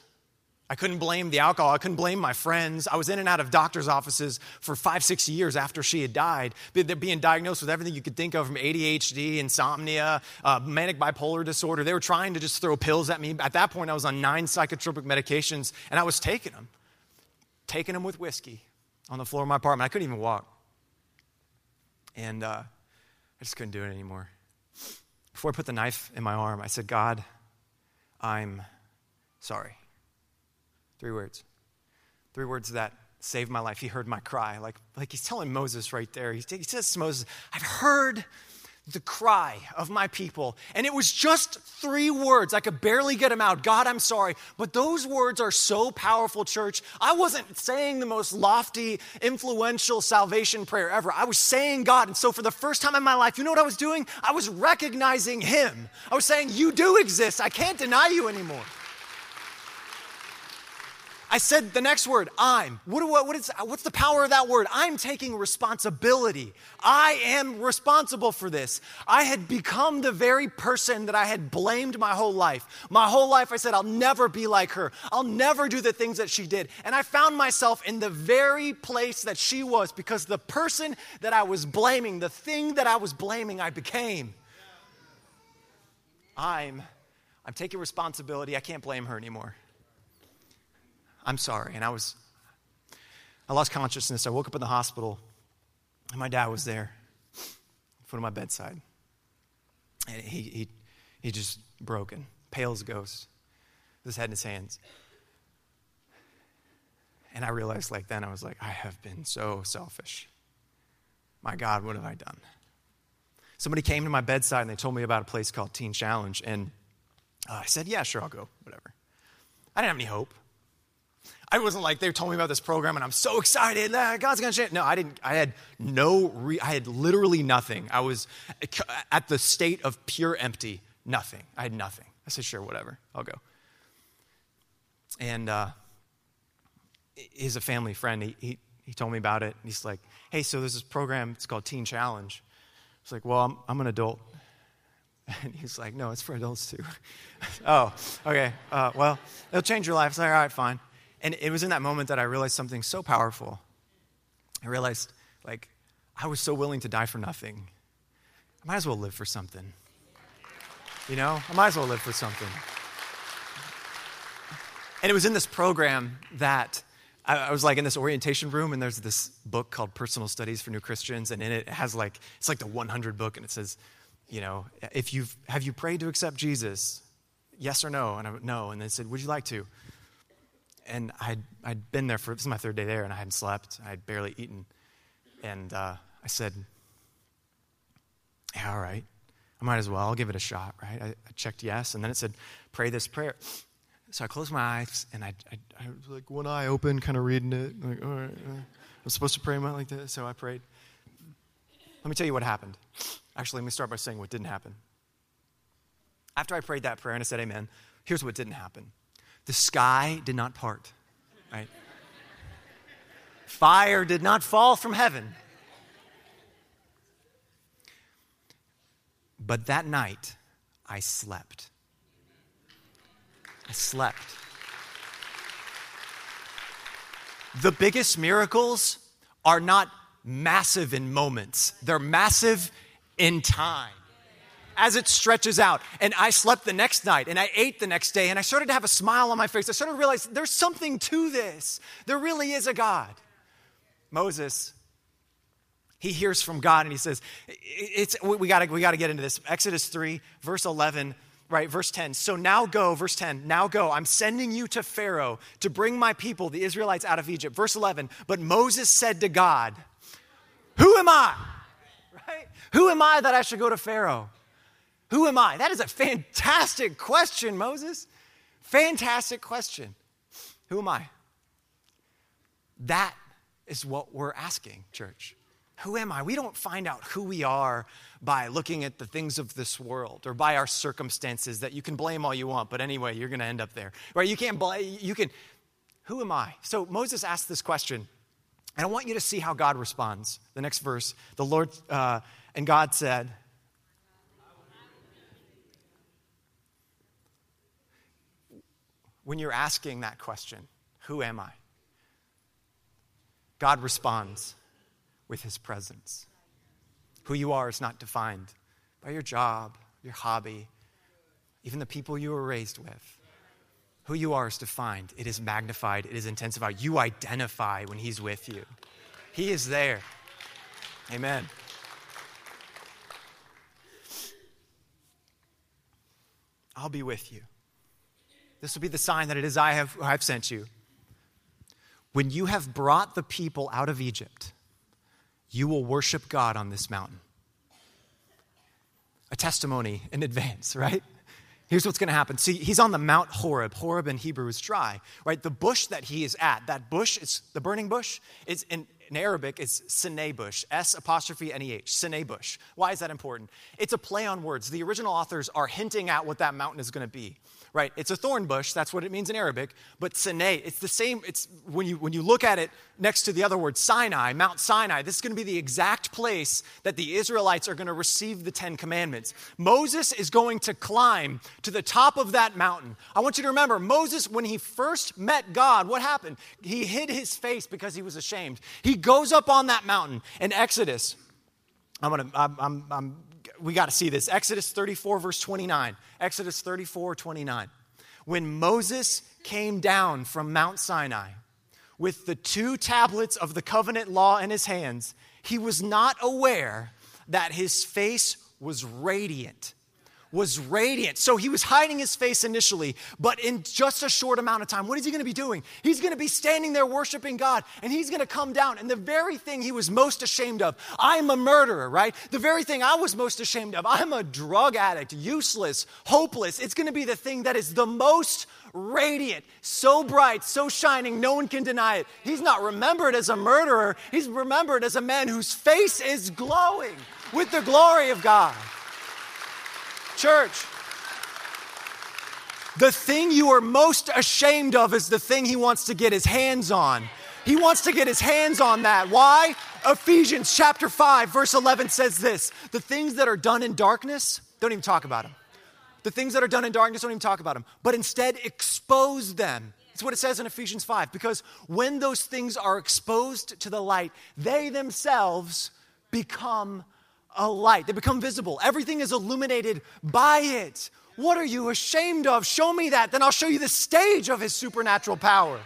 [0.68, 1.72] I couldn't blame the alcohol.
[1.74, 2.86] I couldn't blame my friends.
[2.86, 6.12] I was in and out of doctor's offices for five, six years after she had
[6.12, 6.54] died.
[6.72, 11.82] Being diagnosed with everything you could think of from ADHD, insomnia, uh, manic bipolar disorder.
[11.82, 13.34] They were trying to just throw pills at me.
[13.40, 16.68] At that point, I was on nine psychotropic medications, and I was taking them,
[17.66, 18.62] taking them with whiskey
[19.08, 19.86] on the floor of my apartment.
[19.86, 20.59] I couldn't even walk.
[22.20, 24.28] And uh, I just couldn't do it anymore.
[25.32, 27.24] Before I put the knife in my arm, I said, God,
[28.20, 28.60] I'm
[29.38, 29.72] sorry.
[30.98, 31.44] Three words.
[32.34, 33.78] Three words that saved my life.
[33.78, 34.58] He heard my cry.
[34.58, 36.34] Like, like he's telling Moses right there.
[36.34, 38.26] He, he says to Moses, I've heard
[38.92, 40.56] the cry of my people.
[40.74, 42.54] And it was just three words.
[42.54, 43.62] I could barely get them out.
[43.62, 44.34] God, I'm sorry.
[44.56, 46.82] But those words are so powerful, church.
[47.00, 51.12] I wasn't saying the most lofty, influential salvation prayer ever.
[51.12, 52.08] I was saying God.
[52.08, 54.06] And so for the first time in my life, you know what I was doing?
[54.22, 55.88] I was recognizing Him.
[56.10, 57.40] I was saying, You do exist.
[57.40, 58.64] I can't deny you anymore.
[61.32, 62.80] I said the next word, I'm.
[62.86, 64.66] What, what, what is, what's the power of that word?
[64.72, 66.52] I'm taking responsibility.
[66.80, 68.80] I am responsible for this.
[69.06, 72.86] I had become the very person that I had blamed my whole life.
[72.90, 74.90] My whole life, I said, I'll never be like her.
[75.12, 76.68] I'll never do the things that she did.
[76.84, 81.32] And I found myself in the very place that she was because the person that
[81.32, 84.34] I was blaming, the thing that I was blaming, I became.
[86.36, 86.82] I'm.
[87.46, 88.56] I'm taking responsibility.
[88.56, 89.54] I can't blame her anymore.
[91.24, 91.74] I'm sorry.
[91.74, 92.14] And I was,
[93.48, 94.26] I lost consciousness.
[94.26, 95.18] I woke up in the hospital,
[96.10, 96.92] and my dad was there,
[97.34, 98.80] in front of my bedside.
[100.08, 100.68] And he, he,
[101.20, 103.28] he just broken, pale as a ghost,
[104.02, 104.78] with his head in his hands.
[107.34, 110.28] And I realized, like then, I was like, I have been so selfish.
[111.42, 112.38] My God, what have I done?
[113.56, 116.42] Somebody came to my bedside and they told me about a place called Teen Challenge.
[116.44, 116.70] And
[117.48, 118.94] uh, I said, Yeah, sure, I'll go, whatever.
[119.76, 120.34] I didn't have any hope.
[121.52, 123.92] I wasn't like they told me about this program and I'm so excited.
[123.94, 124.72] Ah, God's gonna change.
[124.72, 125.18] No, I didn't.
[125.22, 126.28] I had no.
[126.28, 127.88] Re, I had literally nothing.
[127.90, 128.28] I was
[129.10, 130.80] at the state of pure empty.
[131.04, 131.42] Nothing.
[131.56, 132.04] I had nothing.
[132.26, 132.98] I said, sure, whatever.
[133.14, 133.40] I'll go.
[135.18, 135.70] And uh,
[137.14, 138.22] he's a family friend.
[138.22, 139.56] He, he he told me about it.
[139.64, 141.32] He's like, hey, so there's this program.
[141.36, 142.42] It's called Teen Challenge.
[142.44, 144.20] I was like, well, I'm I'm an adult.
[145.44, 146.82] And he's like, no, it's for adults too.
[147.66, 147.94] oh,
[148.26, 148.52] okay.
[148.72, 149.16] Uh, well,
[149.52, 150.06] it'll change your life.
[150.06, 150.80] I was like, all right, fine.
[151.22, 153.60] And it was in that moment that I realized something so powerful.
[154.64, 155.12] I realized,
[155.44, 155.68] like,
[156.16, 157.68] I was so willing to die for nothing.
[158.62, 159.72] I might as well live for something.
[161.08, 162.48] You know, I might as well live for something.
[165.02, 166.82] And it was in this program that
[167.24, 170.70] I, was like in this orientation room, and there's this book called Personal Studies for
[170.70, 173.50] New Christians, and in it, it has like it's like the 100 book, and it
[173.50, 173.76] says,
[174.28, 177.02] you know, if you've have you prayed to accept Jesus,
[177.58, 178.16] yes or no?
[178.16, 179.66] And I no, and they said, would you like to?
[180.86, 183.32] And I'd, I'd been there for, this is my third day there, and I hadn't
[183.32, 183.80] slept.
[183.84, 184.64] I had barely eaten.
[185.42, 186.52] And uh, I said,
[188.54, 189.04] yeah, all right.
[189.60, 190.00] I might as well.
[190.00, 191.00] I'll give it a shot, right?
[191.00, 192.32] I, I, checked yes, and then it said,
[192.72, 193.36] pray this prayer.
[194.10, 197.16] So I closed my eyes, and I, I, I was like one eye open, kind
[197.16, 197.84] of reading it.
[197.84, 198.54] Like, all right, uh,
[199.04, 200.62] I'm supposed to pray like this, so I prayed.
[202.02, 202.76] Let me tell you what happened.
[203.36, 204.74] Actually, let me start by saying what didn't happen.
[206.36, 207.68] After I prayed that prayer and I said amen,
[208.04, 208.90] here's what didn't happen.
[209.46, 210.92] The sky did not part,
[211.52, 211.68] right?
[213.46, 215.34] Fire did not fall from heaven.
[219.38, 220.36] But that night,
[220.86, 221.70] I slept.
[223.68, 224.22] I slept.
[227.62, 228.98] The biggest miracles
[229.44, 229.88] are not
[230.22, 232.70] massive in moments, they're massive
[233.16, 233.92] in time
[234.80, 235.82] as it stretches out.
[236.00, 238.66] And I slept the next night and I ate the next day and I started
[238.66, 239.68] to have a smile on my face.
[239.68, 241.78] I started to realize there's something to this.
[242.06, 243.14] There really is a God.
[244.10, 244.72] Moses,
[245.98, 249.38] he hears from God and he says, it's, we got we to get into this.
[249.46, 251.14] Exodus 3, verse 11
[251.50, 252.14] right, verse 10.
[252.14, 253.90] So now go, verse 10, now go.
[253.90, 257.56] I'm sending you to Pharaoh to bring my people, the Israelites, out of Egypt.
[257.56, 259.74] Verse 11, but Moses said to God,
[260.78, 261.34] Who am I?
[262.28, 262.46] Right?
[262.74, 264.28] Who am I that I should go to Pharaoh?
[265.10, 265.56] Who am I?
[265.56, 268.06] That is a fantastic question, Moses.
[268.62, 269.94] Fantastic question.
[270.68, 271.08] Who am I?
[272.86, 273.14] That
[273.66, 275.36] is what we're asking, church.
[275.80, 276.22] Who am I?
[276.22, 277.86] We don't find out who we are
[278.22, 281.96] by looking at the things of this world or by our circumstances that you can
[281.96, 283.92] blame all you want, but anyway, you're going to end up there.
[284.14, 284.28] Right?
[284.28, 285.30] You can't blame, you can,
[286.02, 286.54] who am I?
[286.62, 288.06] So Moses asked this question,
[288.76, 290.38] and I want you to see how God responds.
[290.54, 292.20] The next verse, the Lord, uh,
[292.54, 293.30] and God said,
[299.24, 300.68] when you're asking that question,
[301.06, 301.50] Who am I?
[303.58, 304.54] God responds
[305.28, 306.26] with his presence.
[307.24, 308.52] Who you are is not defined
[309.02, 310.66] by your job, your hobby,
[311.62, 313.18] even the people you were raised with.
[314.04, 316.80] Who you are is defined, it is magnified, it is intensified.
[316.80, 318.64] You identify when he's with you,
[319.32, 320.00] he is there.
[321.12, 321.46] Amen.
[326.74, 327.42] I'll be with you.
[328.60, 330.66] This will be the sign that it is I have, I've sent you.
[332.12, 334.52] When you have brought the people out of Egypt,
[335.50, 337.20] you will worship God on this mountain.
[339.32, 341.02] A testimony in advance, right?
[341.68, 342.36] Here's what's going to happen.
[342.36, 343.74] See, he's on the Mount Horeb.
[343.74, 345.40] Horeb in Hebrew is dry, right?
[345.40, 349.16] The bush that he is at, that bush, is the burning bush, is in, in
[349.16, 352.58] Arabic, it's Sinai bush, S apostrophe N E H, Sinai bush.
[352.74, 353.50] Why is that important?
[353.78, 354.70] It's a play on words.
[354.70, 357.36] The original authors are hinting at what that mountain is going to be
[357.72, 357.92] right?
[357.96, 361.22] It's a thorn bush, that's what it means in Arabic, but Sinai, it's the same,
[361.26, 364.58] it's when you when you look at it next to the other word Sinai, Mount
[364.58, 367.92] Sinai, this is going to be the exact place that the Israelites are going to
[367.92, 369.34] receive the 10 commandments.
[369.56, 372.96] Moses is going to climb to the top of that mountain.
[373.14, 376.38] I want you to remember, Moses when he first met God, what happened?
[376.62, 378.60] He hid his face because he was ashamed.
[378.82, 381.16] He goes up on that mountain in Exodus.
[382.02, 383.16] I'm going to I'm, I'm, I'm
[383.62, 384.28] we got to see this.
[384.28, 385.96] Exodus 34, verse 29.
[386.20, 387.68] Exodus 34, 29.
[388.24, 391.30] When Moses came down from Mount Sinai
[391.98, 396.92] with the two tablets of the covenant law in his hands, he was not aware
[397.28, 399.74] that his face was radiant
[400.32, 401.18] was radiant.
[401.18, 404.86] So he was hiding his face initially, but in just a short amount of time,
[404.86, 405.62] what is he going to be doing?
[405.82, 408.78] He's going to be standing there worshiping God, and he's going to come down.
[408.78, 412.14] And the very thing he was most ashamed of I'm a murderer, right?
[412.30, 416.58] The very thing I was most ashamed of I'm a drug addict, useless, hopeless.
[416.58, 421.20] It's going to be the thing that is the most radiant, so bright, so shining,
[421.20, 422.06] no one can deny it.
[422.22, 426.94] He's not remembered as a murderer, he's remembered as a man whose face is glowing
[427.32, 428.54] with the glory of God.
[430.20, 430.66] Church,
[432.76, 436.26] the thing you are most ashamed of is the thing he wants to get his
[436.26, 437.08] hands on.
[437.46, 439.08] He wants to get his hands on that.
[439.08, 439.54] Why?
[439.86, 444.72] Ephesians chapter 5, verse 11 says this The things that are done in darkness, don't
[444.72, 445.34] even talk about them.
[446.02, 449.36] The things that are done in darkness, don't even talk about them, but instead expose
[449.36, 449.72] them.
[449.94, 451.12] That's what it says in Ephesians 5.
[451.12, 455.70] Because when those things are exposed to the light, they themselves
[456.10, 456.84] become
[457.36, 457.86] a light.
[457.86, 458.60] They become visible.
[458.62, 460.90] Everything is illuminated by it.
[461.16, 462.46] What are you ashamed of?
[462.46, 463.12] Show me that.
[463.12, 465.60] Then I'll show you the stage of his supernatural power.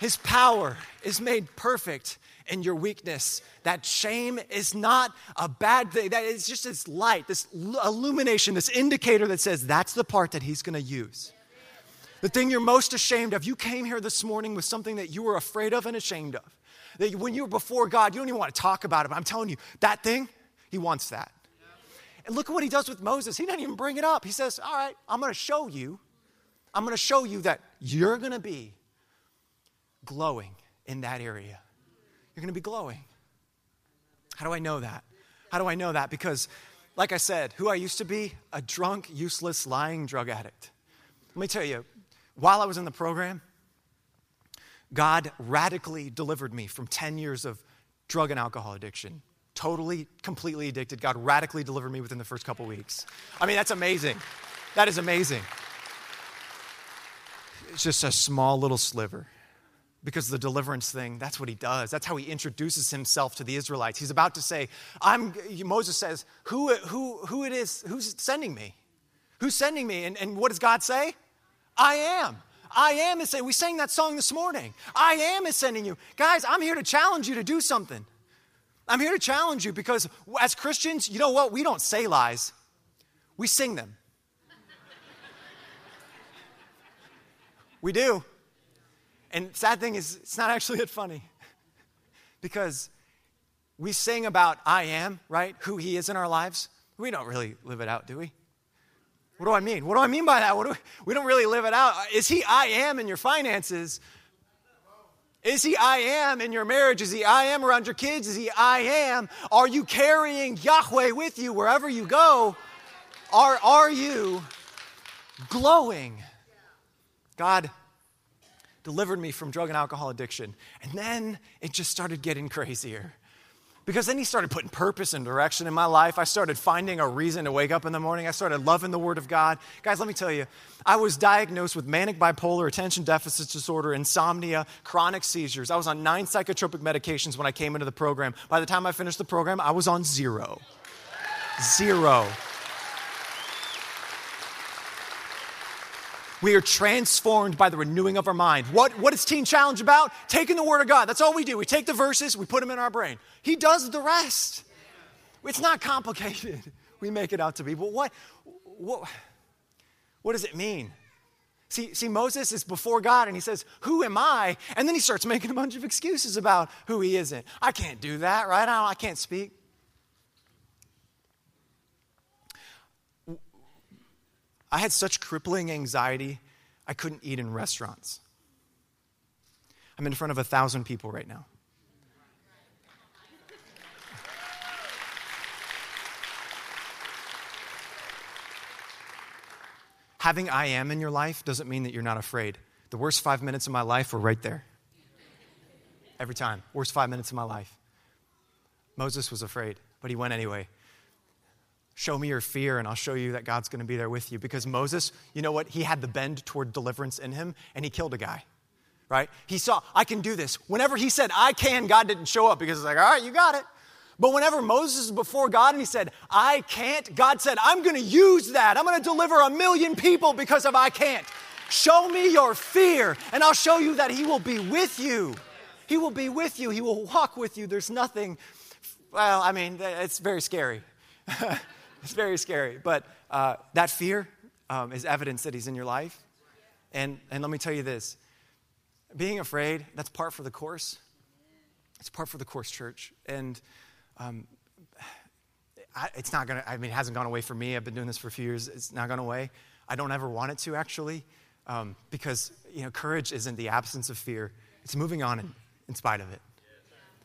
[0.00, 3.42] His power is made perfect in your weakness.
[3.64, 6.10] That shame is not a bad thing.
[6.10, 10.42] That is just this light, this illumination, this indicator that says that's the part that
[10.42, 11.32] he's going to use.
[12.20, 13.44] The thing you're most ashamed of.
[13.44, 16.57] You came here this morning with something that you were afraid of and ashamed of
[16.98, 19.08] that when you're before God, you don't even want to talk about it.
[19.08, 20.28] But I'm telling you, that thing,
[20.70, 21.32] He wants that.
[22.26, 23.36] And look at what He does with Moses.
[23.36, 24.24] He doesn't even bring it up.
[24.24, 25.98] He says, All right, I'm going to show you.
[26.74, 28.74] I'm going to show you that you're going to be
[30.04, 30.54] glowing
[30.86, 31.58] in that area.
[32.34, 33.02] You're going to be glowing.
[34.36, 35.04] How do I know that?
[35.50, 36.10] How do I know that?
[36.10, 36.48] Because,
[36.94, 40.70] like I said, who I used to be, a drunk, useless, lying drug addict.
[41.34, 41.84] Let me tell you,
[42.36, 43.42] while I was in the program,
[44.92, 47.62] God radically delivered me from 10 years of
[48.08, 49.22] drug and alcohol addiction.
[49.54, 51.00] Totally, completely addicted.
[51.00, 53.06] God radically delivered me within the first couple weeks.
[53.40, 54.16] I mean, that's amazing.
[54.74, 55.42] That is amazing.
[57.70, 59.26] It's just a small little sliver.
[60.04, 61.90] Because the deliverance thing, that's what he does.
[61.90, 63.98] That's how he introduces himself to the Israelites.
[63.98, 64.68] He's about to say,
[65.02, 68.76] I'm, Moses says, who, who, who it is, who's sending me?
[69.40, 70.04] Who's sending me?
[70.04, 71.14] And, and what does God say?
[71.76, 72.36] I am.
[72.74, 74.74] I am is saying, we sang that song this morning.
[74.94, 75.96] I am is sending you.
[76.16, 78.04] Guys, I'm here to challenge you to do something.
[78.86, 80.08] I'm here to challenge you because
[80.40, 81.52] as Christians, you know what?
[81.52, 82.52] We don't say lies,
[83.36, 83.96] we sing them.
[87.82, 88.24] we do.
[89.30, 91.22] And sad thing is, it's not actually that funny
[92.40, 92.88] because
[93.76, 95.54] we sing about I am, right?
[95.60, 96.68] Who He is in our lives.
[96.96, 98.32] We don't really live it out, do we?
[99.38, 99.86] What do I mean?
[99.86, 100.52] What do I mean by that?
[100.52, 100.74] Do we,
[101.06, 101.94] we don't really live it out.
[101.94, 104.00] Uh, is he I am in your finances?
[105.44, 107.00] Is he I am in your marriage?
[107.00, 108.26] Is he I am around your kids?
[108.26, 109.28] Is he I am?
[109.52, 112.56] Are you carrying Yahweh with you wherever you go?
[113.32, 114.42] Are, are you
[115.48, 116.22] glowing?
[117.36, 117.70] God
[118.82, 120.56] delivered me from drug and alcohol addiction.
[120.82, 123.14] And then it just started getting crazier.
[123.88, 126.18] Because then he started putting purpose and direction in my life.
[126.18, 128.26] I started finding a reason to wake up in the morning.
[128.26, 129.56] I started loving the Word of God.
[129.82, 130.44] Guys, let me tell you,
[130.84, 135.70] I was diagnosed with manic bipolar attention deficit disorder, insomnia, chronic seizures.
[135.70, 138.34] I was on nine psychotropic medications when I came into the program.
[138.50, 140.60] By the time I finished the program, I was on zero.
[141.62, 142.26] Zero.
[146.42, 148.66] We are transformed by the renewing of our mind.
[148.68, 150.12] What, what is Teen Challenge about?
[150.28, 151.08] Taking the Word of God.
[151.08, 151.58] That's all we do.
[151.58, 153.18] We take the verses, we put them in our brain.
[153.42, 154.64] He does the rest.
[155.44, 156.72] It's not complicated.
[157.00, 157.74] We make it out to be.
[157.74, 158.12] But what,
[158.64, 159.08] what,
[160.22, 160.90] what does it mean
[161.70, 164.56] See, see, Moses is before God and he says, Who am I?
[164.76, 167.44] And then he starts making a bunch of excuses about who he isn't.
[167.60, 168.66] I can't do that, right?
[168.66, 169.52] I, I can't speak.
[174.70, 176.40] I had such crippling anxiety,
[176.86, 178.20] I couldn't eat in restaurants.
[179.98, 181.46] I'm in front of a thousand people right now.
[190.18, 192.58] Having I am in your life doesn't mean that you're not afraid.
[192.90, 194.64] The worst five minutes of my life were right there.
[196.20, 196.62] Every time.
[196.74, 197.74] Worst five minutes of my life.
[198.96, 200.68] Moses was afraid, but he went anyway.
[201.98, 204.30] Show me your fear, and I'll show you that God's going to be there with
[204.30, 204.38] you.
[204.38, 205.66] Because Moses, you know what?
[205.66, 208.44] He had the bend toward deliverance in him, and he killed a guy,
[209.08, 209.28] right?
[209.48, 210.60] He saw, I can do this.
[210.68, 213.32] Whenever he said, I can, God didn't show up because it's like, all right, you
[213.32, 213.64] got it.
[214.16, 217.96] But whenever Moses is before God and he said, I can't, God said, I'm going
[217.96, 218.76] to use that.
[218.76, 221.26] I'm going to deliver a million people because of I can't.
[221.68, 225.34] Show me your fear, and I'll show you that He will be with you.
[225.88, 226.70] He will be with you.
[226.70, 227.66] He will walk with you.
[227.66, 228.38] There's nothing,
[229.10, 230.80] well, I mean, it's very scary.
[232.02, 232.78] it's very scary.
[232.82, 234.28] But uh, that fear
[234.70, 236.18] um, is evidence that He's in your life.
[236.92, 238.16] And, and let me tell you this
[239.16, 240.98] being afraid, that's part for the course.
[242.00, 243.12] It's part for the course, church.
[243.26, 243.60] And
[244.18, 244.46] um,
[245.94, 247.76] I, it's not going to, I mean, it hasn't gone away for me.
[247.76, 248.68] I've been doing this for a few years.
[248.68, 249.50] It's not gone away.
[249.88, 251.24] I don't ever want it to, actually,
[251.66, 254.52] um, because, you know, courage isn't the absence of fear,
[254.84, 255.54] it's moving on in,
[255.88, 256.40] in spite of it.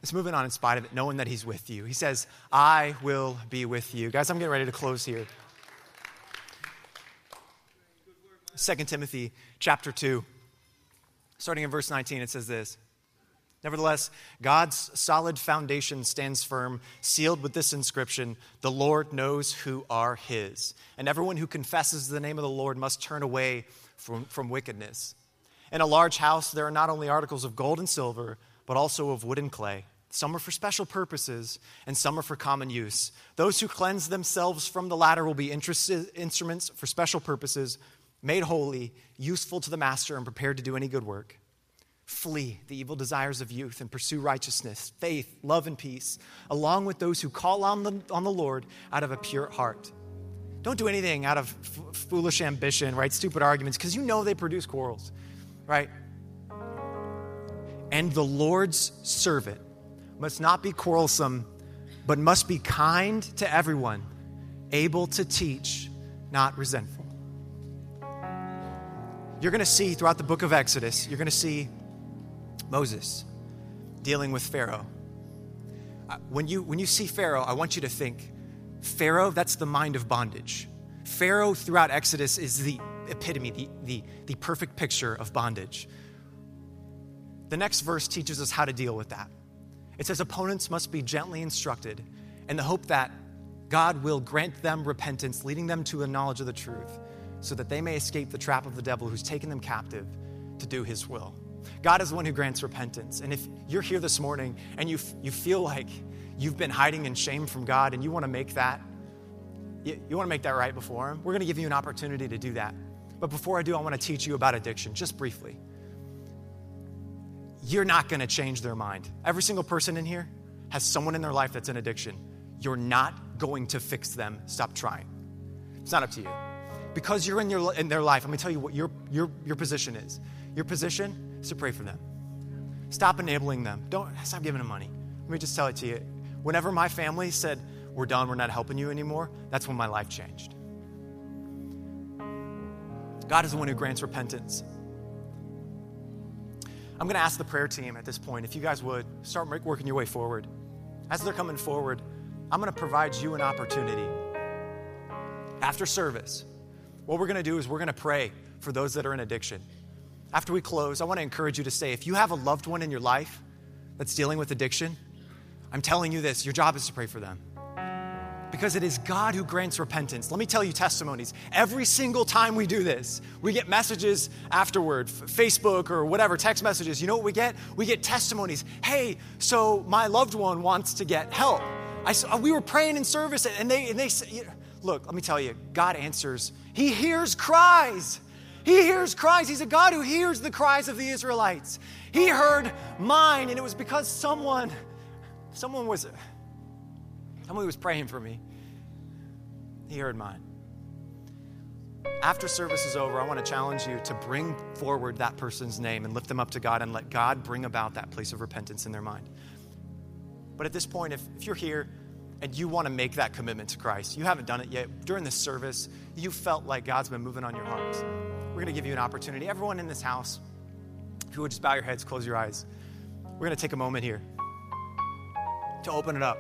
[0.04, 1.86] It's moving on in spite of it, knowing that He's with you.
[1.86, 4.10] He says, I will be with you.
[4.10, 5.26] Guys, I'm getting ready to close here.
[8.58, 10.24] 2 Timothy chapter 2,
[11.38, 12.78] starting in verse 19, it says this
[13.64, 20.18] Nevertheless, God's solid foundation stands firm, sealed with this inscription The Lord knows who are
[20.18, 20.74] his.
[20.98, 25.16] And everyone who confesses the name of the Lord must turn away from, from wickedness.
[25.72, 29.12] In a large house, there are not only articles of gold and silver, but also
[29.12, 29.86] of wood and clay.
[30.14, 31.58] Some are for special purposes,
[31.88, 33.12] and some are for common use.
[33.36, 37.80] Those who cleanse themselves from the latter will be instruments for special purposes,
[38.22, 41.40] made holy, useful to the master, and prepared to do any good work.
[42.06, 46.20] Flee the evil desires of youth and pursue righteousness, faith, love, and peace,
[46.52, 49.92] along with those who call on the, on the Lord out of a pure heart.
[50.62, 53.12] Don't do anything out of f- foolish ambition, right?
[53.12, 55.12] Stupid arguments, because you know they produce quarrels,
[55.66, 55.90] right?
[57.92, 59.60] And the Lord's servant
[60.24, 61.46] must not be quarrelsome,
[62.08, 64.02] but must be kind to everyone,
[64.72, 65.90] able to teach,
[66.32, 67.06] not resentful.
[69.42, 71.68] You're going to see throughout the book of Exodus, you're going to see
[72.70, 73.26] Moses
[74.02, 74.86] dealing with Pharaoh.
[76.10, 78.32] Uh, when you, when you see Pharaoh, I want you to think
[78.80, 80.70] Pharaoh, that's the mind of bondage.
[81.04, 85.90] Pharaoh throughout Exodus is the epitome, the, the, the perfect picture of bondage.
[87.50, 89.30] The next verse teaches us how to deal with that.
[89.98, 92.02] It says, Opponents must be gently instructed
[92.50, 93.12] in the hope that
[93.70, 97.00] God will grant them repentance, leading them to a knowledge of the truth,
[97.42, 100.06] so that they may escape the trap of the devil who's taken them captive
[100.60, 101.34] to do his will.
[101.82, 103.22] God is the one who grants repentance.
[103.22, 105.88] And if you're here this morning and you, you feel like
[106.38, 108.82] you've been hiding in shame from God and you want to make that,
[109.84, 111.74] you, you want to make that right before Him, we're going to give you an
[111.74, 112.76] opportunity to do that.
[113.20, 115.58] But before I do, I want to teach you about addiction, just briefly.
[117.66, 119.10] You're not going to change their mind.
[119.24, 120.28] Every single person in here
[120.70, 122.16] has someone in their life that's in addiction.
[122.60, 124.40] You're not going to fix them.
[124.48, 125.08] Stop trying.
[125.82, 126.30] It's not up to you.
[126.94, 129.56] Because you're in, your, in their life, let me tell you what your, your, your
[129.56, 130.20] position is.
[130.56, 131.98] Your position is to pray for them.
[132.90, 133.84] Stop enabling them.
[133.90, 134.90] Don't stop giving them money.
[135.24, 136.02] Let me just tell it to you.
[136.44, 137.60] Whenever my family said,
[137.94, 140.54] We're done, we're not helping you anymore, that's when my life changed.
[143.28, 144.64] God is the one who grants repentance.
[147.00, 149.48] I'm going to ask the prayer team at this point, if you guys would start
[149.64, 150.48] working your way forward.
[151.10, 152.02] As they're coming forward,
[152.52, 154.08] I'm going to provide you an opportunity.
[155.62, 156.46] After service,
[157.06, 159.20] what we're going to do is we're going to pray for those that are in
[159.20, 159.62] addiction
[160.34, 162.66] after we close, I want to encourage you to say if you have a loved
[162.66, 163.40] one in your life
[163.98, 164.98] that's dealing with addiction,
[165.72, 167.40] I'm telling you this your job is to pray for them.
[168.54, 170.30] Because it is God who grants repentance.
[170.30, 171.34] Let me tell you testimonies.
[171.54, 177.02] Every single time we do this, we get messages afterward, Facebook or whatever, text messages.
[177.02, 177.56] You know what we get?
[177.76, 178.64] We get testimonies.
[178.84, 181.62] Hey, so my loved one wants to get help.
[182.06, 185.22] I, uh, we were praying in service and they, and they said, look, let me
[185.24, 186.52] tell you, God answers.
[186.74, 188.20] He hears cries.
[188.66, 189.50] He hears cries.
[189.50, 191.80] He's a God who hears the cries of the Israelites.
[192.12, 194.70] He heard mine, and it was because someone,
[195.54, 196.06] someone was
[197.76, 198.40] praying for me.
[199.88, 200.42] He heard mine.
[202.24, 206.06] after service is over, I want to challenge you to bring forward that person's name
[206.06, 208.86] and lift them up to God and let God bring about that place of repentance
[208.86, 209.30] in their mind.
[210.56, 211.90] But at this point, if, if you're here
[212.42, 215.24] and you want to make that commitment to Christ, you haven't done it yet, during
[215.24, 218.04] this service, you felt like God's been moving on your hearts,
[218.50, 219.50] we're going to give you an opportunity.
[219.50, 220.40] Everyone in this house,
[221.30, 222.66] if you would just bow your heads, close your eyes,
[223.34, 224.22] we're going to take a moment here
[225.84, 226.38] to open it up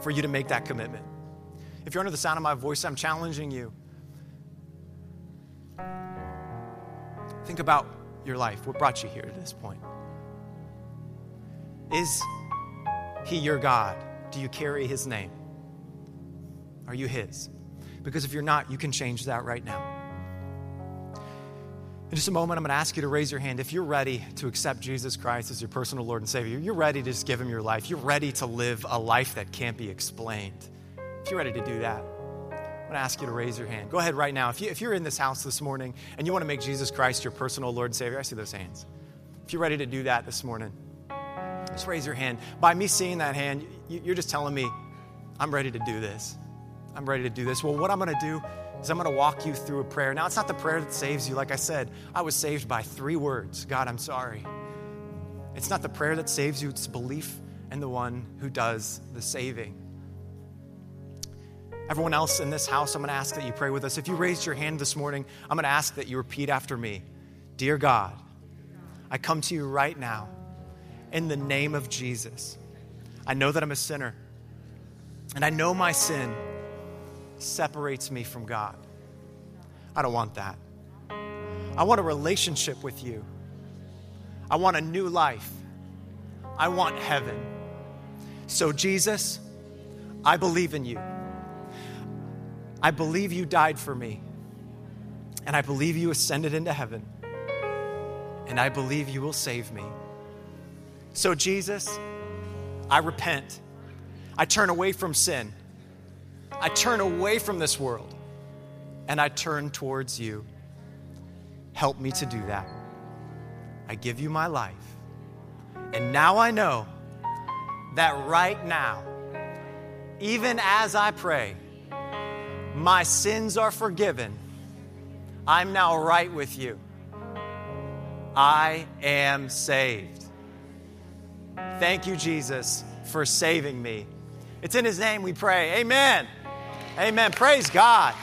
[0.00, 1.04] for you to make that commitment.
[1.84, 3.72] If you're under the sound of my voice, I'm challenging you.
[7.44, 7.86] Think about
[8.24, 8.66] your life.
[8.66, 9.80] What brought you here to this point?
[11.92, 12.20] Is
[13.24, 13.96] He your God?
[14.32, 15.30] Do you carry His name?
[16.88, 17.48] Are you His?
[18.02, 19.95] Because if you're not, you can change that right now.
[22.08, 23.58] In just a moment, I'm going to ask you to raise your hand.
[23.58, 27.02] If you're ready to accept Jesus Christ as your personal Lord and Savior, you're ready
[27.02, 29.90] to just give Him your life, you're ready to live a life that can't be
[29.90, 30.68] explained.
[31.24, 33.90] If you're ready to do that, I'm going to ask you to raise your hand.
[33.90, 34.50] Go ahead right now.
[34.50, 36.92] If, you, if you're in this house this morning and you want to make Jesus
[36.92, 38.86] Christ your personal Lord and Savior, I see those hands.
[39.44, 40.72] If you're ready to do that this morning,
[41.66, 42.38] just raise your hand.
[42.60, 44.70] By me seeing that hand, you're just telling me,
[45.40, 46.36] I'm ready to do this.
[46.94, 47.64] I'm ready to do this.
[47.64, 48.40] Well, what I'm going to do
[48.82, 50.14] is I'm going to walk you through a prayer.
[50.14, 51.34] Now, it's not the prayer that saves you.
[51.34, 54.44] Like I said, I was saved by three words God, I'm sorry.
[55.54, 57.34] It's not the prayer that saves you, it's belief
[57.72, 59.74] in the one who does the saving.
[61.88, 63.96] Everyone else in this house, I'm going to ask that you pray with us.
[63.96, 66.76] If you raised your hand this morning, I'm going to ask that you repeat after
[66.76, 67.02] me
[67.56, 68.12] Dear God,
[69.10, 70.28] I come to you right now
[71.12, 72.58] in the name of Jesus.
[73.26, 74.14] I know that I'm a sinner,
[75.34, 76.34] and I know my sin
[77.38, 78.76] separates me from God.
[79.94, 80.56] I don't want that.
[81.76, 83.24] I want a relationship with you.
[84.50, 85.50] I want a new life.
[86.58, 87.38] I want heaven.
[88.46, 89.40] So, Jesus,
[90.24, 91.00] I believe in you.
[92.82, 94.20] I believe you died for me.
[95.46, 97.04] And I believe you ascended into heaven.
[98.46, 99.84] And I believe you will save me.
[101.12, 101.98] So, Jesus,
[102.90, 103.60] I repent.
[104.38, 105.52] I turn away from sin.
[106.60, 108.14] I turn away from this world
[109.08, 110.44] and I turn towards you.
[111.72, 112.68] Help me to do that.
[113.88, 114.74] I give you my life.
[115.92, 116.86] And now I know
[117.94, 119.04] that right now,
[120.20, 121.54] even as I pray,
[122.74, 124.36] my sins are forgiven.
[125.46, 126.78] I'm now right with you.
[128.34, 130.24] I am saved.
[131.56, 134.06] Thank you, Jesus, for saving me.
[134.62, 135.80] It's in His name we pray.
[135.80, 136.26] Amen.
[136.98, 137.30] Amen.
[137.32, 138.14] Praise God.